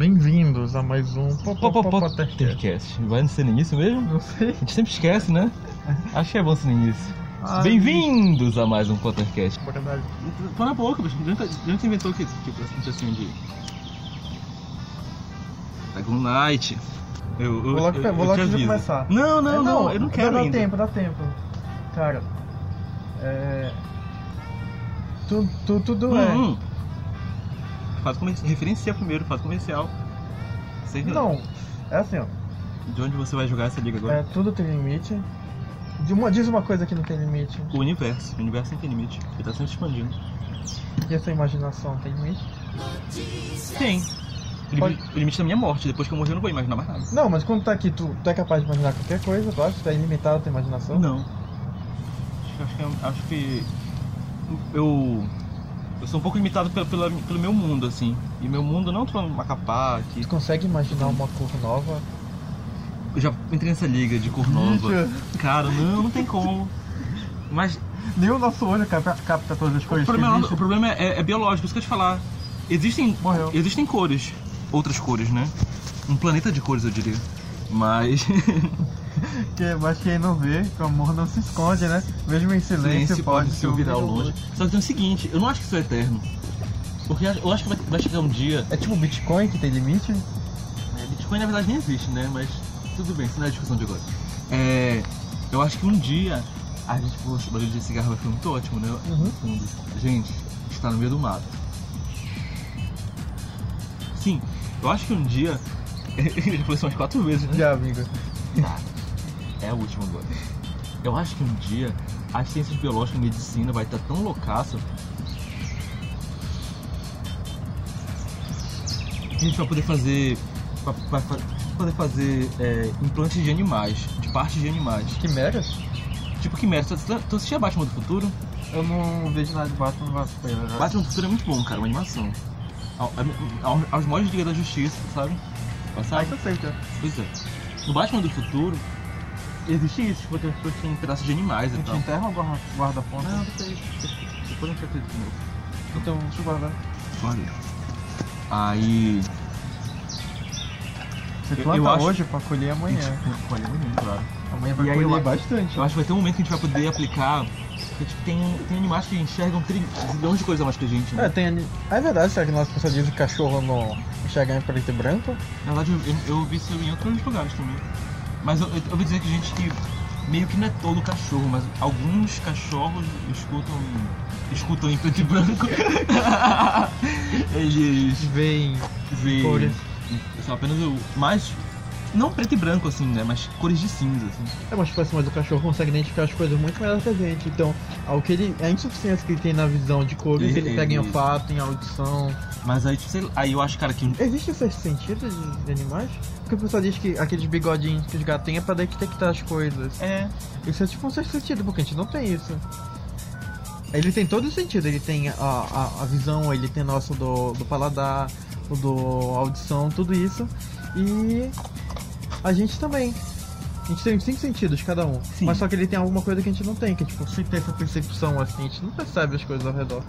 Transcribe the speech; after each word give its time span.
Bem-vindos 0.00 0.74
a 0.74 0.82
mais 0.82 1.14
um. 1.14 1.28
Podcast. 1.36 3.02
Vai 3.02 3.28
ser 3.28 3.44
no 3.44 3.50
início 3.50 3.76
mesmo? 3.76 4.00
Não 4.00 4.18
sei. 4.18 4.48
A 4.48 4.52
gente 4.54 4.72
sempre 4.72 4.90
esquece, 4.90 5.30
né? 5.30 5.52
Acho 6.14 6.32
que 6.32 6.38
é 6.38 6.42
bom 6.42 6.56
ser 6.56 6.68
no 6.68 6.72
início. 6.72 7.14
Ai. 7.42 7.64
Bem-vindos 7.64 8.56
a 8.56 8.64
mais 8.64 8.88
um 8.88 8.96
Pottercast. 8.96 9.62
Verdade. 9.62 10.02
Põe 10.56 10.66
na 10.68 10.72
boca, 10.72 11.02
bicho. 11.02 11.18
De 11.18 11.70
onde 11.70 11.86
inventou 11.86 12.14
que, 12.14 12.24
tipo, 12.24 12.62
assim, 12.88 13.12
de. 13.12 13.28
Dragon 15.92 16.14
Knight. 16.14 16.78
Eu, 17.38 17.56
eu, 17.56 17.62
Vou 17.62 17.72
logo, 17.74 17.98
eu, 17.98 18.14
vou 18.14 18.24
eu 18.24 18.30
logo 18.30 18.36
de 18.36 18.54
aviso. 18.54 18.66
começar. 18.68 19.06
Não, 19.10 19.42
não, 19.42 19.60
É, 19.60 19.62
não, 19.62 19.92
eu 19.92 20.00
não 20.00 20.08
quero 20.08 20.32
Dá 20.32 20.40
ainda. 20.40 20.58
tempo, 20.58 20.76
dá 20.78 20.86
tempo. 20.86 21.22
Cara, 21.94 22.22
é... 23.20 23.70
Tu, 25.28 25.46
tu, 25.66 25.78
tudo 25.80 26.16
é... 26.16 26.32
Hum, 26.32 26.52
hum. 26.52 26.69
Faz 28.02 28.16
comercial. 28.16 28.48
Referencia 28.48 28.94
primeiro, 28.94 29.24
faz 29.24 29.40
comercial. 29.40 29.88
Que- 30.92 31.02
Não, 31.02 31.40
é 31.90 31.96
assim, 31.98 32.18
ó. 32.18 32.24
De 32.94 33.02
onde 33.02 33.16
você 33.16 33.36
vai 33.36 33.46
jogar 33.46 33.66
essa 33.66 33.80
liga 33.80 33.98
agora? 33.98 34.14
É, 34.14 34.22
tudo 34.32 34.50
tem 34.52 34.66
limite. 34.66 35.20
De 36.00 36.12
uma- 36.12 36.30
diz 36.30 36.48
uma 36.48 36.62
coisa 36.62 36.86
que 36.86 36.94
não 36.94 37.02
tem 37.02 37.16
limite. 37.18 37.60
O 37.72 37.78
universo. 37.78 38.34
O 38.36 38.40
universo 38.40 38.72
não 38.72 38.80
tem 38.80 38.90
limite. 38.90 39.20
Ele 39.34 39.44
tá 39.44 39.50
sempre 39.52 39.66
expandindo. 39.66 40.08
E 41.08 41.14
a 41.14 41.20
sua 41.20 41.32
imaginação 41.32 41.96
tem 41.98 42.12
limite? 42.12 42.40
Tem. 43.78 44.02
O 44.72 44.76
Pode- 44.78 44.98
limite, 45.14 45.36
da 45.38 45.44
minha 45.44 45.56
morte. 45.56 45.86
Depois 45.88 46.08
que 46.08 46.14
eu 46.14 46.18
morrer, 46.18 46.30
eu 46.30 46.34
não 46.36 46.40
vou 46.42 46.50
imaginar 46.50 46.76
mais 46.76 46.88
nada. 46.88 47.04
Não, 47.12 47.28
mas 47.28 47.44
quando 47.44 47.62
tá 47.64 47.72
aqui, 47.72 47.90
tu, 47.90 48.16
tu 48.24 48.30
é 48.30 48.34
capaz 48.34 48.62
de 48.62 48.66
imaginar 48.66 48.92
qualquer 48.94 49.20
coisa, 49.20 49.52
tu 49.52 49.62
acha? 49.62 49.76
Tu 49.82 49.88
é 49.88 49.94
ilimitado 49.94 50.36
a 50.36 50.40
tua 50.40 50.50
imaginação? 50.50 50.98
Não. 50.98 51.18
Acho, 52.60 52.76
que- 52.76 52.82
acho 52.82 52.96
que, 52.96 53.06
acho 53.06 53.22
que 53.28 53.64
eu 54.74 55.24
eu 56.00 56.06
sou 56.06 56.18
um 56.18 56.22
pouco 56.22 56.36
limitado 56.38 56.70
pelo, 56.70 56.86
pela- 56.86 57.10
pelo 57.10 57.38
meu 57.38 57.52
mundo, 57.52 57.86
assim. 57.86 58.16
E 58.40 58.48
meu 58.48 58.62
mundo 58.62 58.90
não 58.92 59.04
tô 59.06 59.12
falando 59.12 59.34
Macapá, 59.34 60.00
que 60.14 60.20
Tu 60.20 60.28
consegue 60.28 60.66
imaginar 60.66 61.06
uma 61.08 61.26
cor 61.28 61.48
nova? 61.62 62.00
eu 63.14 63.20
já 63.20 63.32
entrei 63.50 63.70
nessa 63.70 63.86
liga 63.88 64.18
de 64.18 64.30
cor 64.30 64.48
nova. 64.48 65.08
Cara, 65.38 65.68
não, 65.70 66.04
não 66.04 66.10
tem 66.10 66.24
como. 66.24 66.68
Mas 67.50 67.78
Nem 68.16 68.30
o 68.30 68.38
nosso 68.38 68.64
olho 68.66 68.86
capta, 68.86 69.16
capta 69.24 69.56
todas 69.56 69.76
as 69.76 69.84
o 69.84 69.86
cores 69.88 70.04
que 70.04 70.12
problema, 70.12 70.38
o 70.38 70.56
problema 70.56 70.88
é, 70.92 71.18
é 71.18 71.22
biológico, 71.22 71.64
isso 71.66 71.74
que 71.74 71.78
eu 71.78 71.82
te 71.82 71.88
falar. 71.88 72.18
Existem, 72.68 73.16
Morreu. 73.20 73.50
existem 73.52 73.84
cores, 73.84 74.32
outras 74.70 74.98
cores, 74.98 75.28
né? 75.30 75.48
Um 76.08 76.16
planeta 76.16 76.50
de 76.52 76.60
cores, 76.60 76.84
eu 76.84 76.90
diria. 76.90 77.16
Mas 77.68 78.24
Que, 79.56 79.74
mas 79.74 79.98
quem 79.98 80.18
não 80.18 80.34
vê, 80.34 80.62
que 80.62 80.82
o 80.82 80.86
amor 80.86 81.14
não 81.14 81.26
se 81.26 81.40
esconde, 81.40 81.86
né? 81.86 82.02
Mesmo 82.26 82.52
em 82.54 82.60
silêncio, 82.60 82.90
silêncio 82.90 83.24
pode 83.24 83.50
se 83.52 83.66
ouvir 83.66 83.88
ao 83.88 84.00
longe. 84.00 84.34
Só 84.56 84.64
que 84.64 84.70
tem 84.70 84.80
o 84.80 84.82
seguinte, 84.82 85.30
eu 85.32 85.40
não 85.40 85.48
acho 85.48 85.60
que 85.60 85.66
isso 85.66 85.76
é 85.76 85.80
eterno. 85.80 86.20
Porque 87.06 87.24
eu 87.24 87.52
acho 87.52 87.64
que 87.64 87.68
vai, 87.68 87.78
vai 87.88 88.00
chegar 88.00 88.20
um 88.20 88.28
dia 88.28 88.64
É 88.70 88.76
tipo 88.76 88.94
o 88.94 88.96
Bitcoin 88.96 89.48
que 89.48 89.58
tem 89.58 89.70
limite? 89.70 90.12
É, 90.12 91.06
Bitcoin 91.06 91.40
na 91.40 91.46
verdade 91.46 91.66
nem 91.66 91.76
existe, 91.76 92.08
né? 92.10 92.30
Mas 92.32 92.48
tudo 92.96 93.14
bem, 93.14 93.26
isso 93.26 93.38
não 93.38 93.46
é 93.46 93.48
a 93.48 93.50
discussão 93.50 93.76
de 93.76 93.84
agora. 93.84 94.00
É, 94.50 95.02
eu 95.50 95.60
acho 95.60 95.78
que 95.78 95.86
um 95.86 95.98
dia 95.98 96.42
a 96.86 96.98
gente, 96.98 97.16
poxa, 97.24 97.48
o 97.48 97.52
barulho 97.52 97.70
de 97.70 97.80
cigarro 97.80 98.08
vai 98.08 98.16
ficar 98.16 98.30
muito 98.30 98.52
ótimo, 98.52 98.80
né? 98.80 98.88
Uhum. 99.08 99.30
Fundo. 99.40 99.64
Gente, 100.00 100.32
está 100.70 100.90
no 100.90 100.98
meio 100.98 101.10
do 101.10 101.18
mato. 101.18 101.44
Sim, 104.16 104.40
eu 104.82 104.90
acho 104.90 105.06
que 105.06 105.12
um 105.12 105.22
dia. 105.22 105.58
Ele 106.16 106.56
já 106.56 106.64
falou 106.64 106.74
isso 106.74 106.86
umas 106.86 106.96
quatro 106.96 107.22
vezes, 107.22 107.48
né? 107.48 107.56
Já, 107.56 107.72
amigo. 107.72 108.02
Tá. 108.60 108.76
É 109.62 109.68
a 109.70 109.74
última 109.74 110.04
agora. 110.04 110.24
Eu 111.04 111.16
acho 111.16 111.34
que 111.36 111.42
um 111.44 111.54
dia 111.54 111.94
as 112.32 112.48
ciências 112.48 112.76
biológicas 112.78 113.18
e 113.20 113.24
medicina 113.24 113.72
vai 113.72 113.84
estar 113.84 113.98
tão 114.06 114.22
loucaça 114.22 114.78
que 119.28 119.36
a 119.36 119.38
gente 119.38 119.56
vai 119.56 119.66
poder 119.66 119.82
fazer. 119.82 120.38
Vai, 120.84 121.20
vai 121.20 121.38
poder 121.76 121.92
fazer 121.92 122.50
é, 122.58 122.90
implantes 123.02 123.42
de 123.42 123.50
animais, 123.50 123.98
de 124.20 124.28
partes 124.30 124.60
de 124.60 124.68
animais. 124.68 125.06
Quimeras? 125.20 125.74
Tipo 126.40 126.56
Quimera, 126.56 126.84
tu, 126.84 126.96
tu 127.28 127.36
assistia 127.36 127.58
Batman 127.58 127.84
do 127.84 127.90
Futuro? 127.90 128.30
Eu 128.72 128.82
não 128.82 129.30
vejo 129.32 129.52
nada 129.52 129.68
de 129.68 129.76
Batman, 129.76 130.10
mas... 130.10 130.30
Batman 130.78 131.02
do 131.02 131.08
Futuro 131.08 131.26
é 131.26 131.28
muito 131.28 131.44
bom, 131.44 131.62
cara, 131.64 131.80
uma 131.80 131.86
animação. 131.86 132.32
Ao- 132.98 133.12
ao- 133.62 133.80
aos 133.90 134.06
moldes 134.06 134.30
de 134.30 134.36
Liga 134.38 134.50
da 134.50 134.56
Justiça, 134.56 134.96
sabe? 135.14 135.34
Ah, 135.96 136.04
Sabe? 136.04 136.24
isso 136.24 136.38
sei, 136.42 136.56
cara. 136.56 136.74
Pois 137.00 137.18
é. 137.18 137.24
No 137.86 137.92
Batman 137.92 138.20
do 138.22 138.30
Futuro, 138.30 138.76
existe 139.72 140.10
isso, 140.10 140.20
tipo, 140.22 140.36
as 140.36 140.42
pessoas 140.54 140.74
tinham 140.80 140.96
pedaços 140.96 141.24
de 141.26 141.32
animais 141.32 141.70
A 141.72 141.74
e 141.74 141.76
gente 141.78 141.86
tal. 141.86 141.96
enterra 141.96 142.26
ou 142.26 142.32
guarda, 142.32 142.58
guarda 142.76 143.00
a 143.00 143.02
ponta? 143.04 143.28
Não, 143.28 143.44
depois, 143.44 143.78
depois 144.48 144.62
a 144.62 144.74
gente 144.74 144.80
vai 144.80 144.88
ter 144.90 145.00
de 145.00 145.18
novo. 145.18 145.32
Então, 145.96 146.18
deixa 146.18 146.38
eu 146.40 146.44
guardar. 146.44 146.70
Olha. 147.24 147.52
Aí. 148.50 149.22
Você 151.44 151.54
Eu- 151.54 151.64
planta 151.64 151.78
eu 151.78 151.88
acho- 151.88 152.04
hoje 152.04 152.24
pra 152.24 152.40
colher 152.40 152.70
amanhã. 152.70 153.18
Olha, 153.50 153.68
menino, 153.68 153.94
claro. 153.96 154.20
Amanhã 154.52 154.74
vai 154.74 154.86
E 154.86 154.90
aí 154.90 154.96
colher 155.02 155.16
eu- 155.18 155.22
bastante. 155.22 155.76
Eu 155.76 155.82
acho 155.82 155.90
que 155.94 155.96
vai 156.00 156.04
ter 156.04 156.12
um 156.12 156.16
momento 156.16 156.36
que 156.36 156.42
a 156.42 156.44
gente 156.44 156.52
vai 156.52 156.60
poder 156.60 156.86
aplicar. 156.88 157.44
Porque 157.44 158.04
tipo, 158.04 158.22
tem, 158.24 158.58
tem 158.68 158.78
animais 158.78 159.06
que 159.06 159.16
enxergam 159.16 159.60
tri- 159.62 159.84
zilhões 160.12 160.38
de 160.38 160.44
coisas 160.44 160.60
a 160.62 160.64
mais 160.64 160.76
que 160.76 160.84
a 160.84 160.88
gente, 160.88 161.12
É, 161.14 161.22
né? 161.22 161.28
tem 161.28 161.46
ani- 161.48 161.66
É 161.90 162.00
verdade, 162.00 162.32
será 162.32 162.46
que 162.46 162.52
nossa 162.52 162.70
pessoa 162.72 162.92
diz 162.92 163.04
que 163.06 163.12
cachorro 163.12 163.60
não 163.60 163.96
enxerga 164.24 164.56
em 164.56 164.60
preto 164.60 164.88
e 164.88 164.92
branco? 164.92 165.36
Na 165.66 165.72
verdade, 165.74 165.92
eu, 165.92 166.14
eu, 166.14 166.38
eu 166.38 166.44
vi 166.46 166.56
isso 166.56 166.72
em 166.72 166.90
outros 166.90 167.22
lugares 167.24 167.52
também. 167.52 167.76
Mas 168.44 168.60
eu, 168.60 168.68
eu, 168.68 168.74
eu 168.76 168.82
ouvi 168.92 169.04
dizer 169.04 169.20
que 169.20 169.28
gente 169.28 169.52
que 169.54 169.70
meio 170.28 170.46
que 170.46 170.56
não 170.56 170.66
é 170.66 170.70
todo 170.80 171.00
cachorro, 171.02 171.48
mas 171.48 171.62
alguns 171.80 172.38
cachorros 172.40 173.04
escutam. 173.30 173.74
escutam 174.52 174.90
em 174.90 174.96
preto 174.96 175.20
e 175.20 175.24
branco. 175.24 175.66
Eles 177.54 178.18
Vem 178.32 178.76
veem. 179.22 179.42
Cores. 179.42 179.72
São 180.44 180.54
apenas 180.54 180.78
o. 180.78 180.96
mais. 181.16 181.52
Não 182.12 182.32
preto 182.32 182.54
e 182.54 182.56
branco 182.56 182.88
assim, 182.88 183.06
né? 183.06 183.22
Mas 183.24 183.48
cores 183.60 183.78
de 183.78 183.86
cinza, 183.88 184.26
assim. 184.26 184.42
É, 184.72 184.74
mas 184.74 184.88
tipo 184.88 185.00
assim, 185.00 185.14
mas 185.14 185.28
o 185.28 185.30
cachorro 185.30 185.60
consegue 185.62 185.90
identificar 185.90 186.24
as 186.24 186.32
coisas 186.34 186.58
muito 186.58 186.80
melhor 186.80 187.00
que 187.00 187.08
a 187.08 187.12
gente. 187.12 187.48
Então, 187.48 187.72
ao 188.04 188.20
que 188.20 188.32
ele, 188.32 188.52
a 188.60 188.68
insuficiência 188.68 189.24
que 189.24 189.32
ele 189.34 189.40
tem 189.40 189.52
na 189.52 189.66
visão 189.66 190.04
de 190.04 190.16
cores, 190.16 190.56
E- 190.56 190.58
ele 190.58 190.74
pega 190.74 190.92
em 190.92 190.96
e- 190.96 190.98
olfato, 190.98 191.52
em 191.52 191.60
audição. 191.60 192.34
Mas 192.64 192.84
aí, 192.84 192.96
tipo, 192.96 193.08
sei 193.10 193.30
aí 193.36 193.52
eu 193.52 193.62
acho, 193.62 193.78
cara, 193.78 193.92
que. 193.94 194.12
Existe 194.18 194.50
esse 194.50 194.70
sentido 194.72 195.28
de, 195.30 195.64
de 195.66 195.70
animais? 195.80 196.10
Porque 196.50 196.64
o 196.64 196.66
pessoal 196.66 196.82
diz 196.82 196.98
que 196.98 197.16
aqueles 197.16 197.46
bigodinhos 197.46 198.04
que 198.06 198.16
os 198.16 198.24
gatos 198.24 198.44
têm 198.44 198.56
é 198.56 198.60
pra 198.60 198.74
detectar 198.74 199.28
as 199.28 199.40
coisas. 199.40 200.02
É. 200.02 200.28
Isso 200.66 200.82
é 200.82 200.86
tipo 200.88 201.06
um 201.06 201.10
sexto 201.10 201.30
sentido, 201.30 201.64
porque 201.64 201.80
a 201.80 201.84
gente 201.84 201.96
não 201.96 202.04
tem 202.04 202.34
isso. 202.34 202.58
Ele 203.92 204.10
tem 204.10 204.26
todo 204.26 204.48
o 204.48 204.50
sentido, 204.50 204.86
ele 204.86 204.98
tem 204.98 205.28
a, 205.28 205.34
a, 205.38 206.02
a 206.02 206.06
visão, 206.06 206.52
ele 206.52 206.68
tem 206.68 206.82
nosso 206.82 207.14
do, 207.14 207.52
do 207.52 207.64
paladar, 207.64 208.28
o 208.68 208.74
do 208.74 208.90
audição, 209.36 209.90
tudo 209.90 210.12
isso. 210.12 210.48
E 210.96 211.48
a 212.42 212.52
gente 212.52 212.80
também. 212.80 213.14
A 213.90 213.92
gente 213.92 214.04
tem 214.04 214.20
cinco 214.20 214.38
sentidos 214.38 214.82
cada 214.82 215.04
um. 215.04 215.20
Sim. 215.24 215.46
Mas 215.46 215.58
só 215.58 215.66
que 215.66 215.74
ele 215.74 215.84
tem 215.84 215.98
alguma 215.98 216.22
coisa 216.22 216.40
que 216.40 216.48
a 216.48 216.52
gente 216.52 216.64
não 216.64 216.76
tem, 216.76 216.94
que 216.94 217.02
é 217.02 217.06
tipo, 217.06 217.28
se 217.28 217.42
tem 217.42 217.58
essa 217.58 217.72
percepção 217.72 218.40
assim, 218.40 218.60
a 218.60 218.68
gente 218.68 218.84
não 218.84 218.92
percebe 218.92 219.34
as 219.34 219.42
coisas 219.44 219.66
ao 219.66 219.72
redor. 219.72 220.00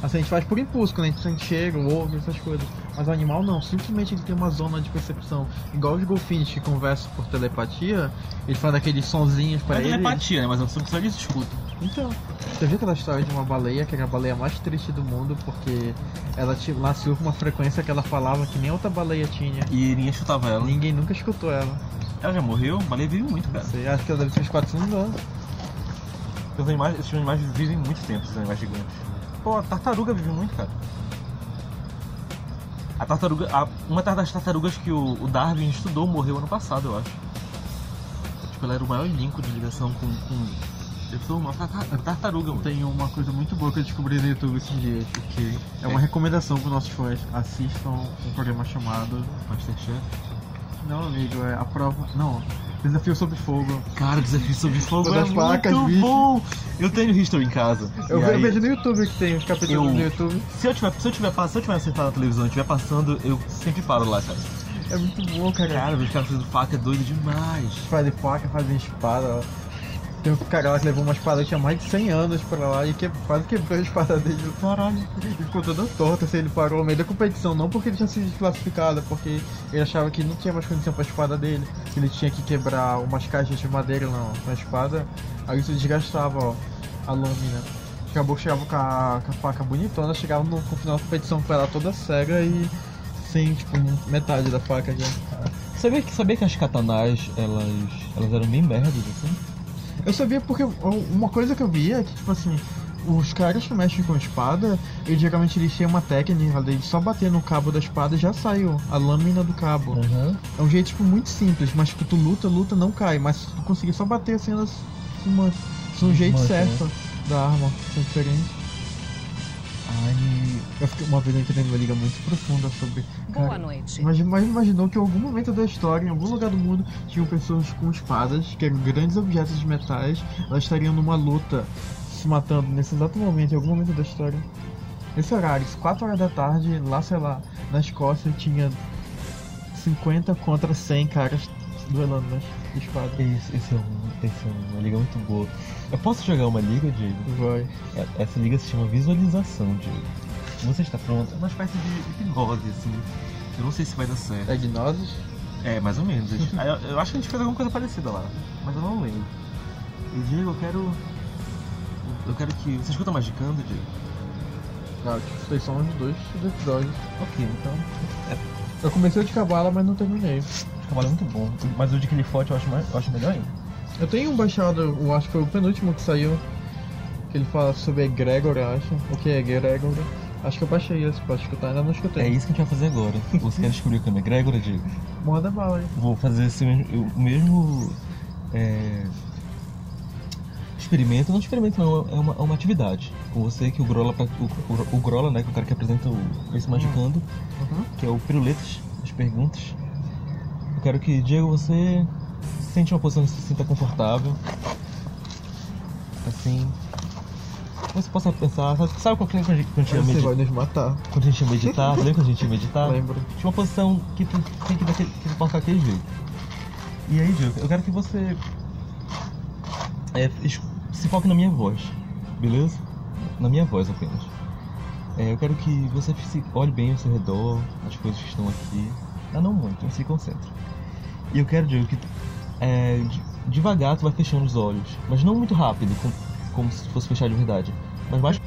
Assim, 0.00 0.18
a 0.18 0.20
gente 0.20 0.30
faz 0.30 0.44
por 0.44 0.56
impulso, 0.56 0.94
quando 0.94 1.06
a 1.06 1.10
gente 1.10 1.20
sente 1.20 1.44
cheiro, 1.44 1.82
ouve, 1.90 2.16
essas 2.18 2.38
coisas. 2.38 2.64
Mas 2.96 3.08
o 3.08 3.10
animal 3.10 3.42
não, 3.42 3.60
simplesmente 3.60 4.14
ele 4.14 4.22
tem 4.22 4.36
uma 4.36 4.50
zona 4.50 4.80
de 4.80 4.88
percepção. 4.90 5.48
Igual 5.72 5.94
os 5.94 6.04
golfinhos 6.04 6.48
que 6.48 6.60
conversam 6.60 7.10
por 7.16 7.24
telepatia, 7.26 8.08
eles 8.46 8.60
fazem 8.60 8.78
aqueles 8.78 9.04
sonzinhos 9.04 9.62
pra 9.62 9.76
Não 9.76 9.82
é 9.82 9.84
ele. 9.86 9.92
telepatia, 9.94 10.40
né? 10.42 10.46
Mas 10.46 10.60
eu 10.60 10.68
só 10.68 10.98
eles 10.98 11.16
escutam. 11.16 11.58
Então, 11.82 12.10
você 12.52 12.66
viu 12.66 12.76
aquela 12.76 12.92
história 12.92 13.24
de 13.24 13.32
uma 13.32 13.42
baleia, 13.42 13.84
que 13.84 13.96
era 13.96 14.04
a 14.04 14.06
baleia 14.06 14.36
mais 14.36 14.56
triste 14.60 14.92
do 14.92 15.02
mundo, 15.02 15.36
porque 15.44 15.92
ela 16.36 16.54
tipo, 16.54 16.78
nasceu 16.78 17.16
com 17.16 17.24
uma 17.24 17.32
frequência 17.32 17.82
que 17.82 17.90
ela 17.90 18.02
falava 18.02 18.46
que 18.46 18.58
nem 18.60 18.70
outra 18.70 18.88
baleia 18.88 19.26
tinha. 19.26 19.64
E 19.72 19.96
ninguém 19.96 20.12
chutava 20.12 20.48
ela. 20.50 20.64
Ninguém 20.64 20.92
nunca 20.92 21.12
escutou 21.12 21.50
ela. 21.50 21.76
Ela 22.24 22.32
já 22.32 22.40
morreu? 22.40 22.78
Baleia 22.88 23.06
vive 23.08 23.22
muito, 23.30 23.46
cara. 23.50 23.62
Você 23.62 23.86
acha 23.86 24.02
que 24.02 24.10
ela 24.10 24.20
deve 24.20 24.30
ter 24.32 24.40
uns 24.40 24.48
400 24.48 24.94
anos? 24.94 25.20
Os 26.56 26.66
animais, 26.68 26.98
esses 26.98 27.12
animais 27.12 27.40
vivem 27.54 27.76
muito 27.76 28.00
tempo, 28.06 28.24
esses 28.24 28.34
animais 28.36 28.58
gigantes. 28.58 28.94
Pô, 29.42 29.58
a 29.58 29.62
tartaruga 29.62 30.14
vive 30.14 30.30
muito, 30.30 30.56
cara. 30.56 30.70
A 32.98 33.04
tartaruga. 33.04 33.48
a- 33.54 33.68
uma 33.90 34.02
das 34.02 34.32
tartarugas 34.32 34.74
que 34.78 34.90
o, 34.90 35.22
o 35.22 35.28
Darwin 35.28 35.68
estudou 35.68 36.06
morreu 36.06 36.38
ano 36.38 36.46
passado, 36.48 36.88
eu 36.88 36.98
acho. 36.98 37.10
Tipo, 38.52 38.64
ela 38.64 38.74
era 38.74 38.84
o 38.84 38.88
maior 38.88 39.04
elenco 39.04 39.42
de 39.42 39.50
ligação 39.50 39.92
com. 39.94 40.06
com 40.06 40.46
eu 41.12 41.20
sou 41.26 41.36
uma 41.38 41.52
tarta- 41.52 41.98
tartaruga, 41.98 42.50
mano. 42.52 42.62
Tem 42.62 42.82
uma 42.84 43.08
coisa 43.08 43.30
muito 43.32 43.54
boa 43.54 43.70
que 43.70 43.80
eu 43.80 43.84
descobri 43.84 44.18
no 44.18 44.26
YouTube 44.28 44.56
esses 44.56 44.80
dias. 44.80 45.04
Ok. 45.18 45.58
É 45.82 45.86
uma 45.88 46.00
recomendação 46.00 46.58
para 46.58 46.70
nossos 46.70 46.88
fãs. 46.90 47.20
Assistam 47.34 47.90
um 47.90 48.32
programa 48.34 48.64
chamado. 48.64 49.22
Masterchef. 49.50 50.00
Não, 50.88 51.04
amigo, 51.06 51.42
é 51.44 51.54
a 51.54 51.64
prova. 51.64 52.06
Não, 52.14 52.42
Desafio 52.82 53.16
sob 53.16 53.34
fogo. 53.34 53.82
Cara, 53.94 54.20
desafio 54.20 54.54
sobre 54.54 54.78
fogo 54.78 55.08
Uma 55.08 55.20
é 55.20 55.24
placas, 55.32 55.72
muito 55.72 55.86
bicho. 55.86 56.00
bom. 56.02 56.42
Eu 56.78 56.90
tenho 56.90 57.12
History 57.12 57.44
em 57.44 57.48
casa. 57.48 57.90
Eu, 58.10 58.18
E 58.18 58.22
ve- 58.22 58.28
eu 58.30 58.34
aí, 58.34 58.42
vejo 58.42 58.60
no 58.60 58.66
YouTube 58.66 59.06
que 59.06 59.18
tem 59.18 59.36
os 59.36 59.44
capítulos 59.44 59.72
Eu- 59.72 59.84
no 59.84 59.98
YouTube. 60.02 60.42
Se 60.58 60.66
eu 60.66 60.74
tiver, 60.74 60.92
se 60.92 61.08
eu 61.08 61.12
tiver, 61.12 61.32
se 61.48 61.56
eu 61.58 61.62
tiver 61.62 61.78
sentado 61.78 62.06
na 62.06 62.12
televisão 62.12 62.44
e 62.44 62.48
estiver 62.48 62.64
passando, 62.66 63.18
eu 63.24 63.40
sempre 63.48 63.80
paro 63.80 64.04
lá, 64.04 64.20
cara. 64.20 64.38
É 64.90 64.96
muito 64.98 65.24
bom, 65.32 65.50
cara. 65.50 65.72
Cara, 65.72 65.96
os 65.96 66.10
caras 66.10 66.28
fazendo 66.28 66.44
faca 66.48 66.76
é 66.76 66.78
doido 66.78 67.02
demais. 67.04 67.74
Fazem 67.88 68.12
faca, 68.12 68.48
fazem 68.48 68.76
espada. 68.76 69.26
ó. 69.40 69.63
Tem 70.24 70.32
um 70.32 70.36
cara 70.36 70.70
lá 70.70 70.80
que 70.80 70.86
levou 70.86 71.04
uma 71.04 71.12
espada 71.12 71.44
tinha 71.44 71.58
mais 71.58 71.78
de 71.78 71.90
100 71.90 72.08
anos 72.08 72.40
pra 72.44 72.66
lá 72.66 72.86
e 72.86 72.94
que, 72.94 73.10
quase 73.26 73.44
quebrou 73.44 73.78
a 73.78 73.82
espada 73.82 74.16
dele. 74.16 74.40
Caralho. 74.58 75.06
Ele 75.22 75.34
ficou 75.34 75.60
toda 75.60 75.86
torta, 75.98 76.24
assim, 76.24 76.38
ele 76.38 76.48
parou 76.48 76.78
no 76.78 76.84
meio 76.86 76.96
da 76.96 77.04
competição, 77.04 77.54
não 77.54 77.68
porque 77.68 77.90
ele 77.90 77.96
tinha 77.98 78.08
sido 78.08 78.30
desclassificado, 78.30 79.00
é 79.00 79.02
porque 79.06 79.38
ele 79.70 79.82
achava 79.82 80.10
que 80.10 80.24
não 80.24 80.34
tinha 80.36 80.54
mais 80.54 80.64
condição 80.64 80.94
pra 80.94 81.02
espada 81.02 81.36
dele, 81.36 81.62
ele 81.94 82.08
tinha 82.08 82.30
que 82.30 82.40
quebrar 82.40 83.00
umas 83.00 83.26
caixas 83.26 83.58
de 83.58 83.68
madeira 83.68 84.06
na, 84.06 84.32
na 84.46 84.54
espada, 84.54 85.06
aí 85.46 85.60
isso 85.60 85.72
desgastava, 85.72 86.38
ó, 86.38 86.54
a 87.06 87.12
lâmina. 87.12 87.60
Acabou 88.10 88.34
que 88.34 88.42
chegava 88.42 88.64
com 88.64 88.76
a, 88.76 89.20
com 89.26 89.30
a 89.30 89.34
faca 89.34 89.62
bonitona, 89.62 90.14
chegava 90.14 90.42
no, 90.42 90.56
no 90.56 90.76
final 90.76 90.96
da 90.96 91.02
competição 91.02 91.42
com 91.42 91.52
ela 91.52 91.66
toda 91.66 91.92
cega 91.92 92.40
e 92.40 92.66
sem, 93.30 93.52
tipo, 93.52 93.76
metade 94.06 94.50
da 94.50 94.58
faca 94.58 94.96
já. 94.96 95.06
Sabia 95.76 96.00
que, 96.00 96.10
sabia 96.10 96.34
que 96.34 96.44
as 96.44 96.56
katanás, 96.56 97.30
elas, 97.36 97.68
elas 98.16 98.32
eram 98.32 98.46
bem 98.46 98.62
merdas, 98.62 98.94
assim? 98.94 99.53
Eu 100.04 100.12
sabia 100.12 100.40
porque 100.40 100.64
uma 101.10 101.28
coisa 101.28 101.54
que 101.54 101.62
eu 101.62 101.68
via 101.68 101.98
é 101.98 102.02
que, 102.02 102.14
tipo 102.14 102.30
assim, 102.30 102.58
os 103.06 103.32
caras 103.32 103.66
que 103.66 103.74
mexem 103.74 104.02
com 104.04 104.16
espada, 104.16 104.78
eles 105.06 105.20
geralmente 105.20 105.58
eles 105.58 105.76
têm 105.76 105.86
uma 105.86 106.00
técnica 106.00 106.62
de 106.62 106.80
só 106.82 107.00
bater 107.00 107.30
no 107.30 107.42
cabo 107.42 107.70
da 107.70 107.78
espada 107.78 108.14
e 108.14 108.18
já 108.18 108.32
saiu 108.32 108.80
a 108.90 108.96
lâmina 108.96 109.44
do 109.44 109.52
cabo. 109.52 109.92
Uhum. 109.92 110.36
É 110.58 110.62
um 110.62 110.68
jeito, 110.68 110.86
tipo, 110.86 111.04
muito 111.04 111.28
simples, 111.28 111.70
mas 111.74 111.90
tipo, 111.90 112.04
tu 112.04 112.16
luta, 112.16 112.48
luta, 112.48 112.74
não 112.74 112.90
cai, 112.90 113.18
mas 113.18 113.36
se 113.36 113.46
tu 113.46 113.62
conseguir 113.62 113.92
só 113.92 114.04
bater 114.04 114.36
assim, 114.36 114.52
elas 114.52 114.70
se 115.22 115.28
mancham. 115.28 115.60
Um 116.02 116.14
jeito 116.14 116.38
certo 116.38 116.90
da 117.28 117.46
arma, 117.46 117.70
são 117.94 118.02
diferentes. 118.02 118.63
Ai, 120.02 120.14
eu 120.80 120.88
fiquei, 120.88 121.06
uma 121.06 121.20
vez 121.20 121.36
eu 121.36 121.42
entrei 121.42 121.64
numa 121.64 121.76
liga 121.76 121.94
muito 121.94 122.24
profunda 122.24 122.68
sobre. 122.70 123.04
Boa 123.28 123.48
cara, 123.48 123.58
noite. 123.58 124.00
Imagina, 124.00 124.28
mas 124.28 124.44
imaginou 124.44 124.88
que 124.88 124.98
em 124.98 125.00
algum 125.00 125.18
momento 125.18 125.52
da 125.52 125.64
história, 125.64 126.06
em 126.06 126.10
algum 126.10 126.28
lugar 126.28 126.50
do 126.50 126.56
mundo, 126.56 126.84
tinham 127.06 127.26
pessoas 127.26 127.72
com 127.74 127.90
espadas, 127.90 128.54
que 128.58 128.66
eram 128.66 128.76
grandes 128.78 129.16
objetos 129.16 129.58
de 129.58 129.66
metais, 129.66 130.22
elas 130.48 130.64
estariam 130.64 130.92
numa 130.92 131.14
luta, 131.14 131.64
se 132.10 132.26
matando 132.26 132.68
nesse 132.68 132.94
exato 132.94 133.18
momento, 133.18 133.52
em 133.52 133.56
algum 133.56 133.68
momento 133.68 133.92
da 133.92 134.02
história. 134.02 134.38
Nesse 135.16 135.32
horário, 135.32 135.64
4 135.80 136.06
horas 136.06 136.18
da 136.18 136.28
tarde, 136.28 136.80
lá, 136.80 137.00
sei 137.00 137.18
lá, 137.18 137.40
na 137.70 137.78
Escócia, 137.78 138.32
tinha 138.32 138.70
50 139.76 140.34
contra 140.34 140.74
100 140.74 141.06
caras 141.06 141.48
duelando 141.90 142.26
nas 142.30 142.42
espadas. 142.78 143.18
Esse, 143.20 143.56
esse, 143.56 143.74
é 143.74 143.78
um, 143.78 144.26
é 144.26 144.72
uma 144.72 144.80
liga 144.82 144.96
muito 144.96 145.18
boa. 145.26 145.46
Eu 145.92 145.98
posso 145.98 146.24
jogar 146.24 146.46
uma 146.48 146.60
liga, 146.60 146.90
Diego? 146.92 147.16
Vai. 147.38 147.66
É- 147.96 148.22
Essa 148.22 148.38
liga 148.40 148.58
se 148.58 148.70
chama 148.70 148.86
Visualização, 148.86 149.74
Diego. 149.76 150.02
Você 150.64 150.82
está 150.82 150.96
pronto? 150.98 151.32
É 151.32 151.36
uma 151.36 151.48
espécie 151.48 151.76
de 151.76 152.22
hipnose, 152.24 152.62
assim. 152.70 152.92
Eu 153.58 153.64
não 153.64 153.72
sei 153.72 153.84
se 153.84 153.94
vai 153.94 154.06
dar 154.06 154.16
certo. 154.16 154.50
É 154.50 154.56
Gnosis? 154.56 155.10
É, 155.62 155.80
mais 155.80 155.98
ou 155.98 156.04
menos. 156.04 156.30
Eu, 156.52 156.90
eu 156.90 157.00
acho 157.00 157.12
que 157.12 157.18
a 157.18 157.20
gente 157.20 157.28
fez 157.30 157.40
alguma 157.40 157.56
coisa 157.56 157.70
parecida 157.70 158.10
lá, 158.10 158.24
mas 158.64 158.74
eu 158.74 158.82
não 158.82 159.00
lembro. 159.00 159.22
E 160.14 160.20
Diego, 160.28 160.50
eu 160.50 160.54
quero. 160.60 160.92
Eu 162.26 162.34
quero 162.34 162.54
que. 162.56 162.76
Você 162.78 162.90
escuta 162.92 163.10
Magicando, 163.12 163.62
Diego? 163.62 163.82
Não, 165.04 165.20
tipo, 165.20 165.36
vocês 165.48 165.62
são 165.62 165.76
os 165.76 165.86
dois 165.94 166.16
episódios. 166.44 166.92
Ok, 167.20 167.44
então. 167.60 167.74
Eu 168.82 168.90
comecei 168.90 169.24
de 169.24 169.32
cavalo, 169.32 169.70
mas 169.72 169.84
não 169.84 169.94
terminei. 169.94 170.42
O 170.84 170.88
cavalo 170.88 171.06
é 171.06 171.10
muito 171.10 171.24
bom. 171.26 171.50
Mas 171.76 171.92
o 171.92 171.98
de 171.98 172.06
Clifote 172.06 172.50
eu 172.50 172.56
acho, 172.56 172.68
mais, 172.68 172.88
eu 172.90 172.98
acho 172.98 173.10
melhor 173.10 173.32
ainda. 173.32 173.46
Eu 174.00 174.06
tenho 174.06 174.30
um 174.30 174.36
baixado, 174.36 174.80
eu 174.82 175.14
acho 175.14 175.26
que 175.26 175.32
foi 175.32 175.42
o 175.42 175.46
penúltimo 175.46 175.94
que 175.94 176.00
saiu, 176.00 176.36
que 177.30 177.38
ele 177.38 177.44
fala 177.44 177.72
sobre 177.72 178.04
Egregor, 178.04 178.56
eu 178.56 178.68
acho. 178.68 178.94
O 179.10 179.16
que 179.16 179.28
é 179.30 179.38
Egregor? 179.38 179.92
Acho 180.42 180.58
que 180.58 180.64
eu 180.64 180.68
baixei 180.68 181.02
esse 181.04 181.20
pra 181.22 181.36
escutar, 181.36 181.68
ainda 181.68 181.82
não 181.82 181.90
escutei. 181.90 182.22
É 182.24 182.28
isso 182.28 182.46
que 182.46 182.52
a 182.52 182.56
gente 182.56 182.58
vai 182.58 182.66
fazer 182.66 182.86
agora. 182.86 183.18
Você 183.40 183.62
quer 183.62 183.70
descobrir 183.70 183.98
o 183.98 184.00
que 184.02 184.10
é 184.10 184.20
Gregor, 184.20 184.58
Diego? 184.60 184.82
Manda 185.24 185.50
bala 185.50 185.78
aí. 185.78 185.86
Vou 185.96 186.14
fazer 186.16 186.44
esse 186.46 186.66
mesmo, 186.66 187.10
o 187.16 187.20
mesmo 187.20 187.90
é, 188.52 189.06
experimento, 190.78 191.32
não 191.32 191.38
experimento 191.38 191.80
não, 191.80 192.06
é 192.10 192.14
uma, 192.20 192.32
é 192.38 192.42
uma 192.42 192.54
atividade. 192.54 193.10
Com 193.32 193.42
você 193.42 193.70
que 193.70 193.80
o 193.80 193.84
Grola, 193.86 194.14
o, 194.18 194.44
o, 194.72 194.96
o 194.96 195.00
Grola, 195.00 195.30
né, 195.30 195.42
que 195.42 195.48
é 195.48 195.50
o 195.50 195.54
cara 195.54 195.66
que 195.66 195.72
apresenta 195.72 196.08
o, 196.10 196.18
esse 196.54 196.68
Magicando, 196.68 197.22
Uhum. 197.60 197.84
que 197.96 198.04
é 198.04 198.08
o 198.08 198.18
Piruletas, 198.18 198.80
as 199.02 199.10
perguntas. 199.12 199.74
Eu 200.84 200.92
quero 200.92 201.00
que, 201.00 201.22
Diego, 201.22 201.48
você 201.48 202.06
sente 202.60 202.92
uma 202.92 203.00
posição 203.00 203.24
que 203.24 203.30
se 203.30 203.40
sinta 203.40 203.64
confortável. 203.64 204.36
Assim. 206.28 206.70
Você 207.94 208.10
possa 208.10 208.30
pensar, 208.30 208.76
sabe, 208.76 209.00
sabe 209.00 209.16
qual 209.16 209.26
que 209.26 209.38
quando 209.38 209.50
a 209.50 209.56
gente, 209.56 209.68
quando 209.74 209.86
a 209.86 210.02
gente 210.02 210.20
vai 210.20 210.34
nos 210.34 210.50
matar. 210.50 210.94
Quando 211.10 211.26
a 211.26 211.30
gente 211.30 211.42
ia 211.42 211.50
meditar, 211.50 211.96
lembra 211.96 212.12
quando 212.12 212.26
a 212.26 212.30
gente 212.30 212.42
ia 212.42 212.50
meditar? 212.50 212.90
Lembro. 212.90 213.16
Tinha 213.38 213.46
uma 213.46 213.52
posição 213.54 213.98
que 214.14 214.26
tu 214.26 214.38
tem 214.68 214.76
que, 214.76 214.84
daquele, 214.84 215.08
que 215.08 215.28
tu 215.30 215.34
colocar 215.36 215.56
aquele 215.56 215.80
jeito. 215.80 216.04
E 217.08 217.18
aí, 217.18 217.32
Diego, 217.32 217.60
eu 217.60 217.68
quero 217.68 217.82
que 217.82 217.90
você 217.90 218.36
é, 220.12 220.30
se 220.92 221.08
foque 221.08 221.26
na 221.26 221.34
minha 221.34 221.48
voz, 221.48 221.80
beleza? 222.42 222.76
Na 223.40 223.48
minha 223.48 223.64
voz 223.64 223.88
apenas. 223.88 224.20
É, 225.16 225.32
eu 225.32 225.38
quero 225.38 225.54
que 225.54 225.88
você 225.94 226.14
olhe 226.52 226.72
bem 226.72 226.92
ao 226.92 226.98
seu 226.98 227.10
redor, 227.10 227.58
as 227.86 227.96
coisas 227.96 228.20
que 228.20 228.28
estão 228.28 228.46
aqui. 228.46 228.92
Ah, 229.32 229.40
não 229.40 229.54
muito, 229.54 229.78
mas 229.82 229.94
se 229.94 230.04
concentre. 230.04 230.52
E 231.34 231.38
eu 231.40 231.44
quero, 231.44 231.66
Diego, 231.66 231.86
que 231.86 231.98
é, 232.60 232.98
de- 233.00 233.22
devagar 233.46 233.96
tu 233.96 234.04
vai 234.04 234.12
fechando 234.12 234.44
os 234.44 234.54
olhos, 234.56 234.96
mas 235.08 235.22
não 235.24 235.34
muito 235.34 235.52
rápido, 235.52 235.94
com- 236.00 236.12
como 236.52 236.70
se 236.72 236.88
fosse 236.88 237.08
fechar 237.08 237.28
de 237.28 237.34
verdade. 237.34 237.74
Mas 238.10 238.20
mais. 238.20 238.40